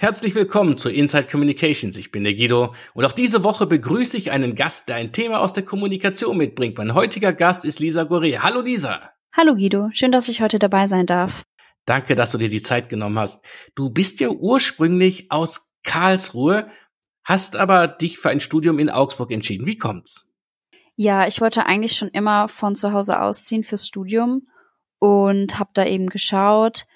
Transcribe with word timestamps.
Herzlich 0.00 0.34
willkommen 0.34 0.78
zu 0.78 0.88
Inside 0.88 1.26
Communications. 1.30 1.94
Ich 1.98 2.10
bin 2.10 2.24
der 2.24 2.32
Guido 2.32 2.74
und 2.94 3.04
auch 3.04 3.12
diese 3.12 3.44
Woche 3.44 3.66
begrüße 3.66 4.16
ich 4.16 4.30
einen 4.30 4.54
Gast, 4.54 4.88
der 4.88 4.96
ein 4.96 5.12
Thema 5.12 5.40
aus 5.40 5.52
der 5.52 5.62
Kommunikation 5.62 6.38
mitbringt. 6.38 6.78
Mein 6.78 6.94
heutiger 6.94 7.34
Gast 7.34 7.66
ist 7.66 7.80
Lisa 7.80 8.04
Gore. 8.04 8.42
Hallo 8.42 8.62
Lisa. 8.62 9.10
Hallo 9.36 9.54
Guido, 9.54 9.90
schön, 9.92 10.10
dass 10.10 10.30
ich 10.30 10.40
heute 10.40 10.58
dabei 10.58 10.86
sein 10.86 11.04
darf. 11.04 11.42
Danke, 11.84 12.14
dass 12.14 12.30
du 12.30 12.38
dir 12.38 12.48
die 12.48 12.62
Zeit 12.62 12.88
genommen 12.88 13.18
hast. 13.18 13.44
Du 13.74 13.90
bist 13.90 14.20
ja 14.20 14.30
ursprünglich 14.30 15.30
aus 15.30 15.74
Karlsruhe, 15.82 16.70
hast 17.22 17.56
aber 17.56 17.86
dich 17.86 18.18
für 18.18 18.30
ein 18.30 18.40
Studium 18.40 18.78
in 18.78 18.88
Augsburg 18.88 19.30
entschieden. 19.30 19.66
Wie 19.66 19.76
kommt's? 19.76 20.32
Ja, 20.96 21.26
ich 21.26 21.42
wollte 21.42 21.66
eigentlich 21.66 21.92
schon 21.92 22.08
immer 22.08 22.48
von 22.48 22.74
zu 22.74 22.94
Hause 22.94 23.20
ausziehen 23.20 23.64
fürs 23.64 23.86
Studium 23.86 24.46
und 24.98 25.58
habe 25.58 25.72
da 25.74 25.84
eben 25.84 26.06
geschaut, 26.06 26.86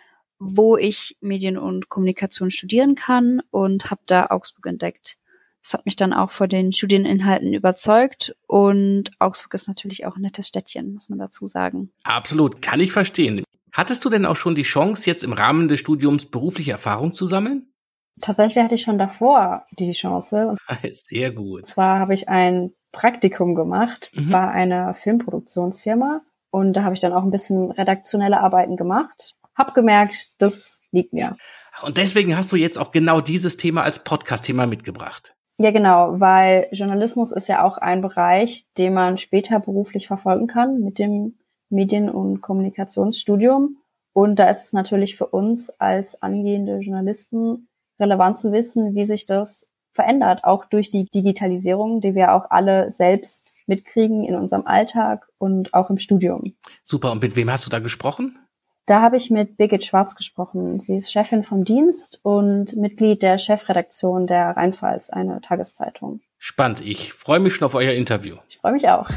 wo 0.46 0.76
ich 0.76 1.16
Medien 1.20 1.56
und 1.56 1.88
Kommunikation 1.88 2.50
studieren 2.50 2.94
kann 2.94 3.40
und 3.50 3.90
habe 3.90 4.02
da 4.06 4.26
Augsburg 4.26 4.66
entdeckt. 4.66 5.16
Das 5.62 5.72
hat 5.72 5.86
mich 5.86 5.96
dann 5.96 6.12
auch 6.12 6.30
vor 6.30 6.46
den 6.46 6.72
Studieninhalten 6.72 7.54
überzeugt 7.54 8.36
und 8.46 9.10
Augsburg 9.18 9.54
ist 9.54 9.66
natürlich 9.66 10.04
auch 10.04 10.16
ein 10.16 10.22
nettes 10.22 10.46
Städtchen, 10.46 10.92
muss 10.92 11.08
man 11.08 11.18
dazu 11.18 11.46
sagen. 11.46 11.90
Absolut, 12.02 12.60
kann 12.60 12.80
ich 12.80 12.92
verstehen. 12.92 13.42
Hattest 13.72 14.04
du 14.04 14.10
denn 14.10 14.26
auch 14.26 14.36
schon 14.36 14.54
die 14.54 14.62
Chance, 14.62 15.08
jetzt 15.08 15.24
im 15.24 15.32
Rahmen 15.32 15.68
des 15.68 15.80
Studiums 15.80 16.26
berufliche 16.26 16.72
Erfahrung 16.72 17.14
zu 17.14 17.24
sammeln? 17.24 17.72
Tatsächlich 18.20 18.62
hatte 18.62 18.74
ich 18.74 18.82
schon 18.82 18.98
davor 18.98 19.66
die 19.72 19.92
Chance. 19.92 20.56
Sehr 20.92 21.32
gut. 21.32 21.60
Und 21.60 21.66
zwar 21.66 21.98
habe 21.98 22.14
ich 22.14 22.28
ein 22.28 22.72
Praktikum 22.92 23.54
gemacht 23.54 24.10
mhm. 24.14 24.30
bei 24.30 24.46
einer 24.46 24.94
Filmproduktionsfirma 24.94 26.20
und 26.50 26.74
da 26.74 26.84
habe 26.84 26.94
ich 26.94 27.00
dann 27.00 27.14
auch 27.14 27.24
ein 27.24 27.30
bisschen 27.30 27.70
redaktionelle 27.70 28.40
Arbeiten 28.40 28.76
gemacht 28.76 29.34
hab 29.54 29.74
gemerkt, 29.74 30.30
das 30.38 30.80
liegt 30.90 31.12
mir. 31.12 31.36
Und 31.82 31.96
deswegen 31.96 32.36
hast 32.36 32.52
du 32.52 32.56
jetzt 32.56 32.78
auch 32.78 32.92
genau 32.92 33.20
dieses 33.20 33.56
Thema 33.56 33.82
als 33.82 34.04
Podcast-Thema 34.04 34.66
mitgebracht. 34.66 35.34
Ja, 35.58 35.70
genau, 35.70 36.18
weil 36.18 36.68
Journalismus 36.72 37.30
ist 37.30 37.48
ja 37.48 37.64
auch 37.64 37.78
ein 37.78 38.02
Bereich, 38.02 38.66
den 38.76 38.94
man 38.94 39.18
später 39.18 39.60
beruflich 39.60 40.08
verfolgen 40.08 40.46
kann 40.46 40.80
mit 40.80 40.98
dem 40.98 41.38
Medien- 41.68 42.10
und 42.10 42.40
Kommunikationsstudium. 42.40 43.76
Und 44.12 44.36
da 44.36 44.48
ist 44.48 44.66
es 44.66 44.72
natürlich 44.72 45.16
für 45.16 45.26
uns 45.26 45.70
als 45.70 46.20
angehende 46.22 46.78
Journalisten 46.78 47.68
relevant 48.00 48.38
zu 48.38 48.52
wissen, 48.52 48.94
wie 48.94 49.04
sich 49.04 49.26
das 49.26 49.68
verändert, 49.92 50.42
auch 50.42 50.64
durch 50.64 50.90
die 50.90 51.08
Digitalisierung, 51.08 52.00
die 52.00 52.16
wir 52.16 52.34
auch 52.34 52.50
alle 52.50 52.90
selbst 52.90 53.54
mitkriegen 53.66 54.24
in 54.24 54.34
unserem 54.34 54.66
Alltag 54.66 55.28
und 55.38 55.72
auch 55.72 55.88
im 55.88 55.98
Studium. 55.98 56.54
Super, 56.82 57.12
und 57.12 57.22
mit 57.22 57.36
wem 57.36 57.50
hast 57.50 57.64
du 57.64 57.70
da 57.70 57.78
gesprochen? 57.78 58.38
Da 58.86 59.00
habe 59.00 59.16
ich 59.16 59.30
mit 59.30 59.56
Birgit 59.56 59.82
Schwarz 59.82 60.14
gesprochen. 60.14 60.78
Sie 60.78 60.98
ist 60.98 61.10
Chefin 61.10 61.42
vom 61.42 61.64
Dienst 61.64 62.20
und 62.22 62.76
Mitglied 62.76 63.22
der 63.22 63.38
Chefredaktion 63.38 64.26
der 64.26 64.58
Rheinpfalz, 64.58 65.08
eine 65.08 65.40
Tageszeitung. 65.40 66.20
Spannend. 66.38 66.84
Ich 66.84 67.14
freue 67.14 67.40
mich 67.40 67.54
schon 67.54 67.64
auf 67.64 67.74
euer 67.74 67.94
Interview. 67.94 68.36
Ich 68.50 68.58
freue 68.58 68.72
mich 68.72 68.86
auch. 68.90 69.08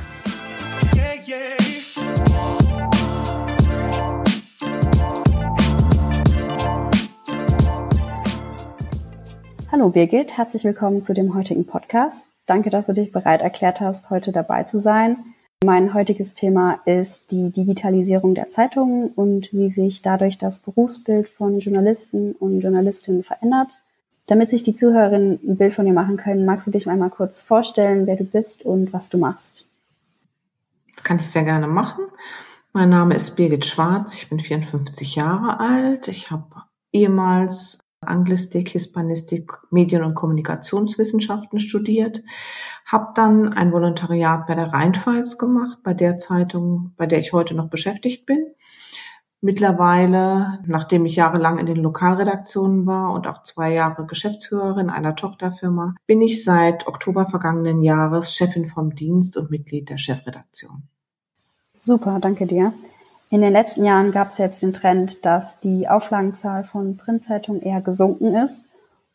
Hallo 9.70 9.90
Birgit, 9.90 10.38
herzlich 10.38 10.64
willkommen 10.64 11.04
zu 11.04 11.14
dem 11.14 11.36
heutigen 11.36 11.66
Podcast. 11.66 12.30
Danke, 12.46 12.70
dass 12.70 12.86
du 12.86 12.94
dich 12.94 13.12
bereit 13.12 13.42
erklärt 13.42 13.82
hast, 13.82 14.10
heute 14.12 14.32
dabei 14.32 14.64
zu 14.64 14.80
sein. 14.80 15.18
Mein 15.66 15.96
heutiges 15.96 16.36
Thema 16.36 16.80
ist 16.86 17.32
die 17.32 17.50
Digitalisierung 17.50 18.36
der 18.36 18.50
Zeitungen 18.50 19.10
und 19.10 19.52
wie 19.54 19.70
sich 19.70 20.04
dadurch 20.04 20.38
das 20.38 20.60
Berufsbild 20.60 21.28
von 21.28 21.60
Journalisten 21.60 22.34
und 22.34 22.62
Journalistinnen 22.62 23.24
verändert. 23.24 23.70
Damit 24.28 24.52
sich 24.52 24.62
die 24.62 24.76
Zuhörerinnen 24.76 25.40
ein 25.44 25.58
Bild 25.58 25.74
von 25.74 25.86
dir 25.86 25.94
machen 25.94 26.18
können, 26.18 26.46
magst 26.46 26.68
du 26.68 26.72
dich 26.72 26.88
einmal 26.88 27.10
kurz 27.10 27.42
vorstellen, 27.42 28.06
wer 28.06 28.18
du 28.18 28.24
bist 28.24 28.66
und 28.66 28.94
was 28.94 29.10
du 29.10 29.18
machst? 29.18 29.66
Das 30.96 31.04
kann 31.04 31.18
ich 31.18 31.28
sehr 31.28 31.44
gerne 31.44 31.68
machen. 31.68 32.06
Mein 32.72 32.90
Name 32.90 33.16
ist 33.16 33.36
Birgit 33.36 33.66
Schwarz, 33.66 34.16
ich 34.16 34.30
bin 34.30 34.40
54 34.40 35.16
Jahre 35.16 35.60
alt. 35.60 36.08
Ich 36.08 36.30
habe 36.30 36.44
ehemals 36.92 37.80
Anglistik, 38.02 38.70
Hispanistik, 38.70 39.54
Medien- 39.72 40.04
und 40.04 40.14
Kommunikationswissenschaften 40.14 41.60
studiert, 41.60 42.24
habe 42.86 43.12
dann 43.16 43.54
ein 43.54 43.72
Volontariat 43.72 44.48
bei 44.48 44.56
der 44.56 44.72
Rheinpfalz 44.72 45.38
gemacht, 45.38 45.80
bei 45.84 45.94
der 45.94 46.18
Zeitung, 46.18 46.94
bei 46.98 47.08
der 47.08 47.20
ich 47.20 47.34
heute 47.34 47.56
noch 47.56 47.70
beschäftigt 47.70 48.26
bin. 48.26 48.46
Mittlerweile, 49.40 50.60
nachdem 50.66 51.06
ich 51.06 51.16
jahrelang 51.16 51.60
in 51.60 51.68
den 51.68 51.78
Lokalredaktionen 51.78 52.88
war 52.88 53.14
und 53.14 53.28
auch 53.28 53.44
zwei 53.44 53.72
Jahre 53.72 54.06
Geschäftsführerin 54.06 54.90
einer 54.90 55.16
Tochterfirma, 55.16 55.94
bin 56.08 56.22
ich 56.22 56.44
seit 56.44 56.88
Oktober 56.88 57.28
vergangenen 57.28 57.82
Jahres 57.82 58.34
Chefin 58.34 58.66
vom 58.68 58.96
Dienst 58.96 59.38
und 59.38 59.52
Mitglied 59.52 59.90
der 59.90 59.98
Chefredaktion. 59.98 60.88
Super, 61.80 62.18
danke 62.20 62.48
dir. 62.48 62.74
In 63.30 63.42
den 63.42 63.52
letzten 63.52 63.84
Jahren 63.84 64.12
gab 64.12 64.30
es 64.30 64.38
jetzt 64.38 64.62
den 64.62 64.74
Trend, 64.74 65.26
dass 65.26 65.60
die 65.60 65.90
Auflagenzahl 65.90 66.64
von 66.64 66.96
Printzeitungen 66.96 67.62
eher 67.62 67.82
gesunken 67.82 68.36
ist 68.36 68.66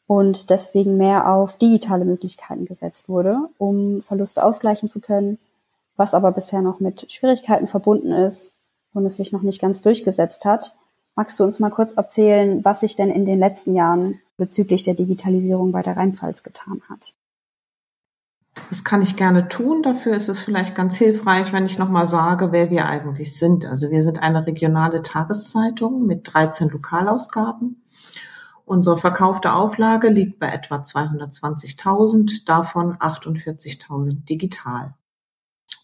und 0.06 0.50
deswegen 0.50 0.98
mehr 0.98 1.32
auf 1.32 1.56
digitale 1.56 2.04
Möglichkeiten 2.04 2.66
gesetzt 2.66 3.08
wurde, 3.08 3.48
um 3.56 4.02
Verluste 4.02 4.44
ausgleichen 4.44 4.90
zu 4.90 5.00
können, 5.00 5.38
was 5.96 6.12
aber 6.12 6.32
bisher 6.32 6.60
noch 6.60 6.78
mit 6.78 7.10
Schwierigkeiten 7.10 7.68
verbunden 7.68 8.12
ist 8.12 8.56
und 8.92 9.06
es 9.06 9.16
sich 9.16 9.32
noch 9.32 9.42
nicht 9.42 9.62
ganz 9.62 9.80
durchgesetzt 9.80 10.44
hat. 10.44 10.74
Magst 11.14 11.40
du 11.40 11.44
uns 11.44 11.58
mal 11.58 11.70
kurz 11.70 11.94
erzählen, 11.94 12.62
was 12.64 12.80
sich 12.80 12.96
denn 12.96 13.10
in 13.10 13.24
den 13.24 13.38
letzten 13.38 13.74
Jahren 13.74 14.20
bezüglich 14.36 14.82
der 14.82 14.94
Digitalisierung 14.94 15.72
bei 15.72 15.82
der 15.82 15.96
Rheinpfalz 15.96 16.42
getan 16.42 16.82
hat? 16.90 17.14
Das 18.68 18.84
kann 18.84 19.02
ich 19.02 19.16
gerne 19.16 19.48
tun. 19.48 19.82
Dafür 19.82 20.14
ist 20.14 20.28
es 20.28 20.42
vielleicht 20.42 20.74
ganz 20.74 20.96
hilfreich, 20.96 21.52
wenn 21.52 21.66
ich 21.66 21.78
nochmal 21.78 22.06
sage, 22.06 22.52
wer 22.52 22.70
wir 22.70 22.86
eigentlich 22.86 23.38
sind. 23.38 23.66
Also 23.66 23.90
wir 23.90 24.02
sind 24.02 24.18
eine 24.22 24.46
regionale 24.46 25.02
Tageszeitung 25.02 26.06
mit 26.06 26.32
13 26.32 26.68
Lokalausgaben. 26.68 27.82
Unsere 28.64 28.96
verkaufte 28.96 29.54
Auflage 29.54 30.08
liegt 30.08 30.38
bei 30.38 30.48
etwa 30.48 30.76
220.000, 30.76 32.44
davon 32.46 32.96
48.000 32.96 34.24
digital. 34.24 34.94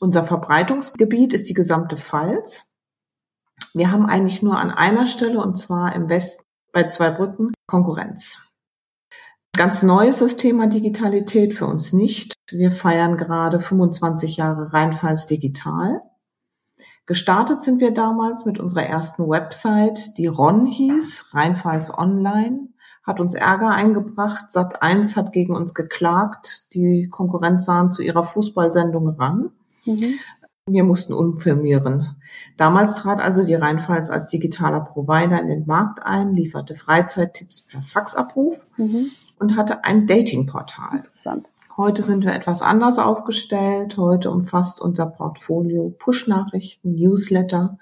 Unser 0.01 0.25
Verbreitungsgebiet 0.25 1.35
ist 1.35 1.49
die 1.49 1.55
gesamte 1.55 1.97
Pfalz. 1.97 2.67
Wir 3.75 3.91
haben 3.91 4.07
eigentlich 4.07 4.43
nur 4.43 4.59
an 4.59 4.71
einer 4.71 5.07
Stelle, 5.07 5.41
und 5.41 5.57
zwar 5.57 5.95
im 5.95 6.09
Westen 6.09 6.45
bei 6.73 6.89
zwei 6.89 7.11
Brücken, 7.11 7.53
Konkurrenz. 7.67 8.48
Ganz 9.57 9.83
neu 9.83 10.09
ist 10.09 10.21
das 10.21 10.37
Thema 10.37 10.69
Digitalität 10.69 11.55
für 11.55 11.67
uns 11.67 11.93
nicht. 11.93 12.35
Wir 12.51 12.71
feiern 12.71 13.17
gerade 13.17 13.61
25 13.61 14.37
Jahre 14.37 14.73
Rheinpfalz 14.73 15.27
Digital. 15.27 16.03
Gestartet 17.07 17.63
sind 17.63 17.81
wir 17.81 17.93
damals 17.93 18.45
mit 18.45 18.61
unserer 18.61 18.85
ersten 18.85 19.29
Website, 19.29 20.19
die 20.19 20.27
RON 20.27 20.67
hieß, 20.67 21.31
Rheinpfalz 21.33 21.91
Online, 21.91 22.69
hat 23.03 23.21
uns 23.21 23.35
Ärger 23.35 23.71
eingebracht. 23.71 24.51
Sat1 24.51 25.17
hat 25.17 25.33
gegen 25.33 25.57
uns 25.57 25.73
geklagt. 25.73 26.75
Die 26.75 27.09
Konkurrenz 27.11 27.65
sahen 27.65 27.91
zu 27.91 28.03
ihrer 28.03 28.23
Fußballsendung 28.23 29.09
ran. 29.19 29.51
Mhm. 29.87 30.19
Wir 30.71 30.85
mussten 30.85 31.15
umfirmieren. 31.15 32.17
Damals 32.57 32.97
trat 32.97 33.21
also 33.21 33.45
die 33.45 33.55
Rheinpfalz 33.55 34.11
als 34.11 34.27
digitaler 34.27 34.81
Provider 34.81 35.41
in 35.41 35.49
den 35.49 35.67
Markt 35.67 36.03
ein, 36.03 36.35
lieferte 36.35 36.77
Freizeittipps 36.77 37.63
per 37.63 37.83
Faxabruf 37.83 38.69
mhm. 38.77 39.07
und 39.39 39.57
hatte 39.57 39.85
ein 39.85 40.07
Datingportal. 40.07 40.99
Interessant. 40.99 41.49
Heute 41.77 42.03
sind 42.03 42.25
wir 42.25 42.35
etwas 42.35 42.61
anders 42.61 42.99
aufgestellt. 42.99 43.97
Heute 43.97 44.31
umfasst 44.31 44.81
unser 44.81 45.07
Portfolio 45.07 45.95
Push-Nachrichten, 45.97 46.97
Newsletter, 46.97 47.79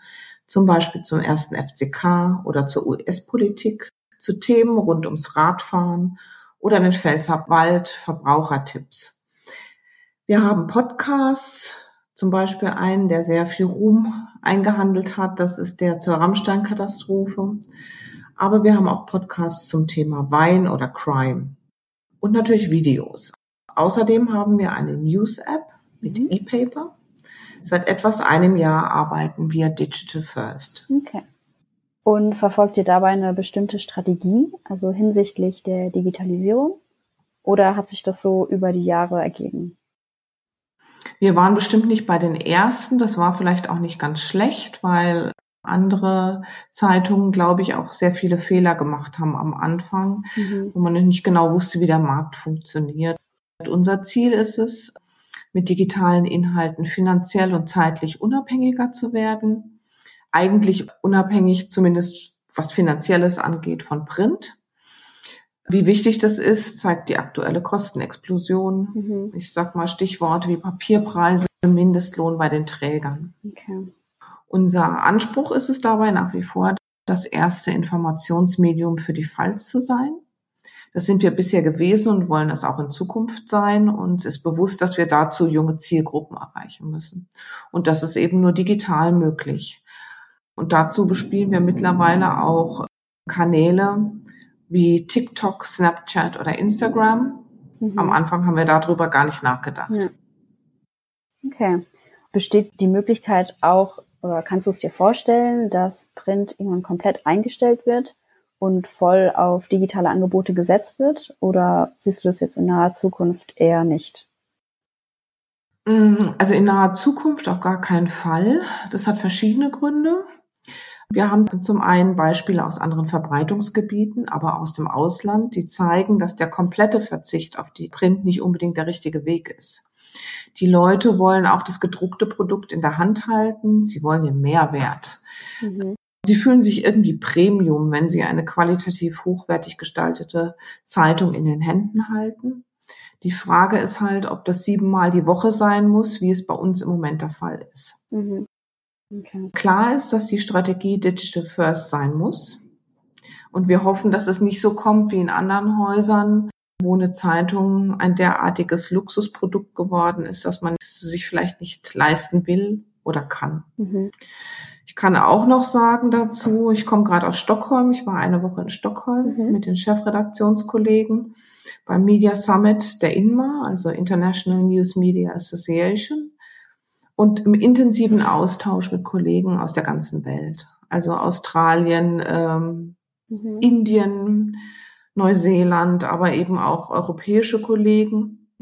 zum 0.46 0.66
Beispiel 0.66 1.02
zum 1.02 1.20
ersten 1.20 1.56
FCK 1.56 2.44
oder 2.44 2.66
zur 2.66 2.86
US-Politik, 2.86 3.88
zu 4.18 4.38
Themen 4.38 4.78
rund 4.78 5.06
ums 5.06 5.34
Radfahren 5.34 6.18
oder 6.58 6.78
den 6.78 6.92
Pfälzer 6.92 7.46
Wald, 7.48 7.88
Verbrauchertipps. 7.88 9.18
Wir 10.26 10.42
haben 10.42 10.66
Podcasts, 10.66 11.74
zum 12.16 12.30
Beispiel 12.30 12.68
einen, 12.68 13.08
der 13.08 13.22
sehr 13.22 13.46
viel 13.46 13.66
Ruhm 13.66 14.26
eingehandelt 14.40 15.18
hat. 15.18 15.38
Das 15.38 15.58
ist 15.58 15.80
der 15.82 15.98
zur 15.98 16.14
Rammstein-Katastrophe. 16.14 17.58
Aber 18.36 18.64
wir 18.64 18.74
haben 18.74 18.88
auch 18.88 19.06
Podcasts 19.06 19.68
zum 19.68 19.86
Thema 19.86 20.30
Wein 20.30 20.66
oder 20.66 20.88
Crime. 20.88 21.50
Und 22.18 22.32
natürlich 22.32 22.70
Videos. 22.70 23.32
Außerdem 23.74 24.32
haben 24.32 24.58
wir 24.58 24.72
eine 24.72 24.96
News-App 24.96 25.66
mit 26.00 26.18
mhm. 26.18 26.28
E-Paper. 26.30 26.96
Seit 27.62 27.86
etwas 27.86 28.22
einem 28.22 28.56
Jahr 28.56 28.90
arbeiten 28.90 29.52
wir 29.52 29.68
Digital 29.68 30.22
First. 30.22 30.86
Okay. 30.90 31.22
Und 32.02 32.34
verfolgt 32.34 32.78
ihr 32.78 32.84
dabei 32.84 33.08
eine 33.08 33.34
bestimmte 33.34 33.78
Strategie, 33.78 34.52
also 34.64 34.90
hinsichtlich 34.90 35.62
der 35.64 35.90
Digitalisierung? 35.90 36.78
Oder 37.42 37.76
hat 37.76 37.88
sich 37.88 38.02
das 38.02 38.22
so 38.22 38.46
über 38.48 38.72
die 38.72 38.84
Jahre 38.84 39.20
ergeben? 39.20 39.76
Wir 41.18 41.34
waren 41.34 41.54
bestimmt 41.54 41.86
nicht 41.86 42.06
bei 42.06 42.18
den 42.18 42.34
ersten. 42.34 42.98
Das 42.98 43.18
war 43.18 43.36
vielleicht 43.36 43.70
auch 43.70 43.78
nicht 43.78 43.98
ganz 43.98 44.20
schlecht, 44.20 44.82
weil 44.82 45.32
andere 45.62 46.42
Zeitungen, 46.72 47.32
glaube 47.32 47.62
ich, 47.62 47.74
auch 47.74 47.92
sehr 47.92 48.14
viele 48.14 48.38
Fehler 48.38 48.74
gemacht 48.74 49.18
haben 49.18 49.36
am 49.36 49.54
Anfang, 49.54 50.24
mhm. 50.36 50.70
wo 50.74 50.80
man 50.80 50.92
nicht 50.92 51.24
genau 51.24 51.50
wusste, 51.50 51.80
wie 51.80 51.86
der 51.86 51.98
Markt 51.98 52.36
funktioniert. 52.36 53.16
Und 53.58 53.68
unser 53.68 54.02
Ziel 54.02 54.32
ist 54.32 54.58
es, 54.58 54.94
mit 55.52 55.70
digitalen 55.70 56.26
Inhalten 56.26 56.84
finanziell 56.84 57.54
und 57.54 57.66
zeitlich 57.66 58.20
unabhängiger 58.20 58.92
zu 58.92 59.14
werden. 59.14 59.80
Eigentlich 60.30 60.86
unabhängig, 61.00 61.72
zumindest 61.72 62.34
was 62.54 62.74
Finanzielles 62.74 63.38
angeht, 63.38 63.82
von 63.82 64.04
Print. 64.04 64.58
Wie 65.68 65.86
wichtig 65.86 66.18
das 66.18 66.38
ist, 66.38 66.78
zeigt 66.78 67.08
die 67.08 67.18
aktuelle 67.18 67.60
Kostenexplosion. 67.60 68.88
Mhm. 68.94 69.30
Ich 69.34 69.52
sag 69.52 69.74
mal 69.74 69.88
Stichworte 69.88 70.48
wie 70.48 70.56
Papierpreise, 70.56 71.46
Mindestlohn 71.66 72.38
bei 72.38 72.48
den 72.48 72.66
Trägern. 72.66 73.34
Okay. 73.44 73.88
Unser 74.46 75.02
Anspruch 75.02 75.52
ist 75.52 75.68
es 75.68 75.80
dabei 75.80 76.12
nach 76.12 76.32
wie 76.32 76.42
vor, 76.42 76.76
das 77.04 77.24
erste 77.24 77.72
Informationsmedium 77.72 78.98
für 78.98 79.12
die 79.12 79.24
Pfalz 79.24 79.68
zu 79.68 79.80
sein. 79.80 80.12
Das 80.92 81.04
sind 81.04 81.22
wir 81.22 81.30
bisher 81.30 81.62
gewesen 81.62 82.12
und 82.12 82.28
wollen 82.28 82.48
das 82.48 82.64
auch 82.64 82.78
in 82.78 82.90
Zukunft 82.90 83.48
sein. 83.48 83.88
Uns 83.88 84.24
ist 84.24 84.42
bewusst, 84.42 84.80
dass 84.80 84.96
wir 84.96 85.06
dazu 85.06 85.46
junge 85.46 85.76
Zielgruppen 85.76 86.36
erreichen 86.36 86.90
müssen. 86.90 87.28
Und 87.70 87.86
das 87.86 88.02
ist 88.02 88.16
eben 88.16 88.40
nur 88.40 88.52
digital 88.52 89.12
möglich. 89.12 89.84
Und 90.54 90.72
dazu 90.72 91.06
bespielen 91.06 91.50
wir 91.50 91.60
mittlerweile 91.60 92.42
auch 92.42 92.86
Kanäle 93.28 94.10
wie 94.68 95.06
TikTok, 95.06 95.64
Snapchat 95.64 96.38
oder 96.38 96.58
Instagram. 96.58 97.44
Mhm. 97.80 97.98
Am 97.98 98.10
Anfang 98.10 98.46
haben 98.46 98.56
wir 98.56 98.64
darüber 98.64 99.08
gar 99.08 99.24
nicht 99.24 99.42
nachgedacht. 99.42 99.90
Ja. 99.90 100.08
Okay. 101.46 101.86
Besteht 102.32 102.80
die 102.80 102.88
Möglichkeit 102.88 103.56
auch 103.60 103.98
oder 104.22 104.42
kannst 104.42 104.66
du 104.66 104.70
es 104.70 104.78
dir 104.78 104.90
vorstellen, 104.90 105.70
dass 105.70 106.10
Print 106.14 106.56
irgendwann 106.58 106.82
komplett 106.82 107.26
eingestellt 107.26 107.86
wird 107.86 108.16
und 108.58 108.86
voll 108.86 109.32
auf 109.34 109.68
digitale 109.68 110.08
Angebote 110.08 110.52
gesetzt 110.54 110.98
wird? 110.98 111.36
Oder 111.40 111.92
siehst 111.98 112.24
du 112.24 112.28
das 112.28 112.40
jetzt 112.40 112.56
in 112.56 112.66
naher 112.66 112.92
Zukunft 112.92 113.52
eher 113.56 113.84
nicht? 113.84 114.28
Mm, 115.86 116.30
also 116.38 116.54
in 116.54 116.64
naher 116.64 116.94
Zukunft 116.94 117.48
auf 117.48 117.60
gar 117.60 117.80
keinen 117.80 118.08
Fall. 118.08 118.62
Das 118.90 119.06
hat 119.06 119.18
verschiedene 119.18 119.70
Gründe. 119.70 120.24
Wir 121.12 121.30
haben 121.30 121.62
zum 121.62 121.80
einen 121.80 122.16
Beispiele 122.16 122.64
aus 122.66 122.78
anderen 122.78 123.06
Verbreitungsgebieten, 123.06 124.28
aber 124.28 124.60
aus 124.60 124.72
dem 124.72 124.88
Ausland, 124.88 125.54
die 125.54 125.66
zeigen, 125.66 126.18
dass 126.18 126.36
der 126.36 126.50
komplette 126.50 127.00
Verzicht 127.00 127.58
auf 127.58 127.70
die 127.70 127.88
Print 127.88 128.24
nicht 128.24 128.42
unbedingt 128.42 128.76
der 128.76 128.86
richtige 128.86 129.24
Weg 129.24 129.48
ist. 129.56 129.84
Die 130.58 130.66
Leute 130.66 131.18
wollen 131.18 131.46
auch 131.46 131.62
das 131.62 131.80
gedruckte 131.80 132.26
Produkt 132.26 132.72
in 132.72 132.80
der 132.80 132.98
Hand 132.98 133.26
halten. 133.26 133.84
Sie 133.84 134.02
wollen 134.02 134.24
den 134.24 134.40
Mehrwert. 134.40 135.20
Mhm. 135.60 135.94
Sie 136.24 136.34
fühlen 136.34 136.62
sich 136.62 136.84
irgendwie 136.84 137.16
Premium, 137.16 137.92
wenn 137.92 138.10
sie 138.10 138.22
eine 138.24 138.44
qualitativ 138.44 139.24
hochwertig 139.24 139.78
gestaltete 139.78 140.56
Zeitung 140.84 141.34
in 141.34 141.44
den 141.44 141.60
Händen 141.60 142.08
halten. 142.08 142.64
Die 143.22 143.30
Frage 143.30 143.78
ist 143.78 144.00
halt, 144.00 144.26
ob 144.26 144.44
das 144.44 144.64
siebenmal 144.64 145.10
die 145.10 145.26
Woche 145.26 145.52
sein 145.52 145.88
muss, 145.88 146.20
wie 146.20 146.30
es 146.30 146.46
bei 146.46 146.54
uns 146.54 146.82
im 146.82 146.88
Moment 146.88 147.22
der 147.22 147.30
Fall 147.30 147.64
ist. 147.72 147.96
Mhm. 148.10 148.46
Okay. 149.10 149.50
Klar 149.52 149.94
ist, 149.94 150.12
dass 150.12 150.26
die 150.26 150.38
Strategie 150.38 150.98
Digital 150.98 151.44
First 151.44 151.90
sein 151.90 152.14
muss. 152.14 152.62
Und 153.52 153.68
wir 153.68 153.84
hoffen, 153.84 154.10
dass 154.10 154.26
es 154.26 154.40
nicht 154.40 154.60
so 154.60 154.74
kommt 154.74 155.12
wie 155.12 155.20
in 155.20 155.30
anderen 155.30 155.78
Häusern, 155.78 156.50
wo 156.82 156.94
eine 156.94 157.12
Zeitung 157.12 157.98
ein 158.00 158.14
derartiges 158.14 158.90
Luxusprodukt 158.90 159.74
geworden 159.74 160.24
ist, 160.24 160.44
dass 160.44 160.60
man 160.60 160.76
es 160.80 161.00
sich 161.00 161.26
vielleicht 161.26 161.60
nicht 161.60 161.94
leisten 161.94 162.46
will 162.46 162.84
oder 163.02 163.22
kann. 163.22 163.64
Mhm. 163.76 164.10
Ich 164.86 164.94
kann 164.94 165.16
auch 165.16 165.46
noch 165.46 165.64
sagen 165.64 166.10
dazu, 166.10 166.70
ich 166.70 166.86
komme 166.86 167.04
gerade 167.04 167.26
aus 167.26 167.38
Stockholm, 167.38 167.92
ich 167.92 168.06
war 168.06 168.16
eine 168.16 168.42
Woche 168.42 168.62
in 168.62 168.68
Stockholm 168.68 169.34
mhm. 169.36 169.52
mit 169.52 169.66
den 169.66 169.76
Chefredaktionskollegen 169.76 171.34
beim 171.84 172.04
Media 172.04 172.34
Summit 172.34 173.02
der 173.02 173.16
INMA, 173.16 173.66
also 173.66 173.88
International 173.90 174.62
News 174.62 174.96
Media 174.96 175.32
Association, 175.32 176.32
und 177.16 177.40
im 177.40 177.54
intensiven 177.54 178.22
Austausch 178.22 178.92
mit 178.92 179.02
Kollegen 179.02 179.58
aus 179.58 179.72
der 179.72 179.82
ganzen 179.82 180.24
Welt, 180.24 180.68
also 180.88 181.14
Australien, 181.14 182.22
ähm, 182.24 182.96
mhm. 183.28 183.58
Indien, 183.60 184.56
Neuseeland, 185.14 186.04
aber 186.04 186.34
eben 186.34 186.58
auch 186.58 186.90
europäische 186.90 187.62
Kollegen. 187.62 188.52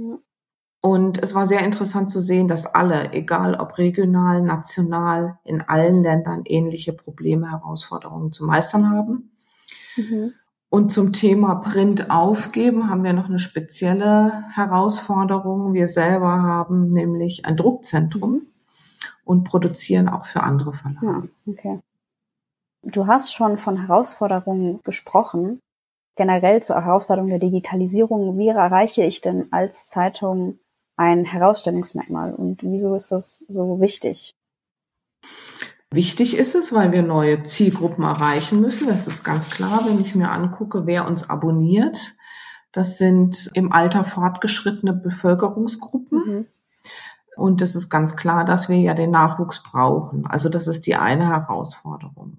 Und 0.80 1.22
es 1.22 1.34
war 1.34 1.46
sehr 1.46 1.64
interessant 1.64 2.10
zu 2.10 2.20
sehen, 2.20 2.46
dass 2.46 2.66
alle, 2.66 3.12
egal 3.12 3.54
ob 3.56 3.78
regional, 3.78 4.40
national, 4.42 5.38
in 5.42 5.60
allen 5.62 6.02
Ländern 6.02 6.42
ähnliche 6.44 6.92
Probleme, 6.92 7.50
Herausforderungen 7.50 8.32
zu 8.32 8.44
meistern 8.44 8.90
haben. 8.90 9.32
Mhm. 9.96 10.32
Und 10.70 10.90
zum 10.90 11.12
Thema 11.12 11.54
Print 11.56 12.10
aufgeben 12.10 12.90
haben 12.90 13.04
wir 13.04 13.12
noch 13.12 13.28
eine 13.28 13.38
spezielle 13.38 14.44
Herausforderung. 14.54 15.72
Wir 15.72 15.86
selber 15.86 16.42
haben 16.42 16.90
nämlich 16.90 17.46
ein 17.46 17.56
Druckzentrum 17.56 18.42
und 19.24 19.44
produzieren 19.44 20.08
auch 20.08 20.26
für 20.26 20.42
andere 20.42 20.72
Verlage. 20.72 21.28
Ja, 21.46 21.52
okay. 21.52 21.80
Du 22.82 23.06
hast 23.06 23.32
schon 23.32 23.56
von 23.56 23.86
Herausforderungen 23.86 24.80
gesprochen 24.82 25.60
generell 26.16 26.62
zur 26.62 26.76
Herausforderung 26.76 27.30
der 27.30 27.38
Digitalisierung, 27.38 28.38
wie 28.38 28.48
erreiche 28.48 29.02
ich 29.02 29.20
denn 29.20 29.52
als 29.52 29.88
Zeitung 29.88 30.58
ein 30.96 31.24
Herausstellungsmerkmal 31.24 32.34
und 32.34 32.62
wieso 32.62 32.94
ist 32.94 33.10
das 33.10 33.44
so 33.48 33.80
wichtig? 33.80 34.32
Wichtig 35.94 36.36
ist 36.36 36.54
es, 36.54 36.72
weil 36.72 36.90
wir 36.90 37.02
neue 37.02 37.44
Zielgruppen 37.44 38.04
erreichen 38.04 38.60
müssen. 38.60 38.88
Das 38.88 39.06
ist 39.06 39.22
ganz 39.22 39.48
klar, 39.48 39.80
wenn 39.86 40.00
ich 40.00 40.14
mir 40.14 40.30
angucke, 40.30 40.86
wer 40.86 41.06
uns 41.06 41.30
abonniert. 41.30 42.14
Das 42.72 42.98
sind 42.98 43.50
im 43.54 43.72
Alter 43.72 44.02
fortgeschrittene 44.02 44.92
Bevölkerungsgruppen. 44.92 46.18
Mhm. 46.18 46.46
Und 47.36 47.62
es 47.62 47.76
ist 47.76 47.90
ganz 47.90 48.16
klar, 48.16 48.44
dass 48.44 48.68
wir 48.68 48.76
ja 48.76 48.94
den 48.94 49.12
Nachwuchs 49.12 49.62
brauchen. 49.62 50.26
Also 50.26 50.48
das 50.48 50.66
ist 50.66 50.86
die 50.86 50.96
eine 50.96 51.28
Herausforderung. 51.28 52.38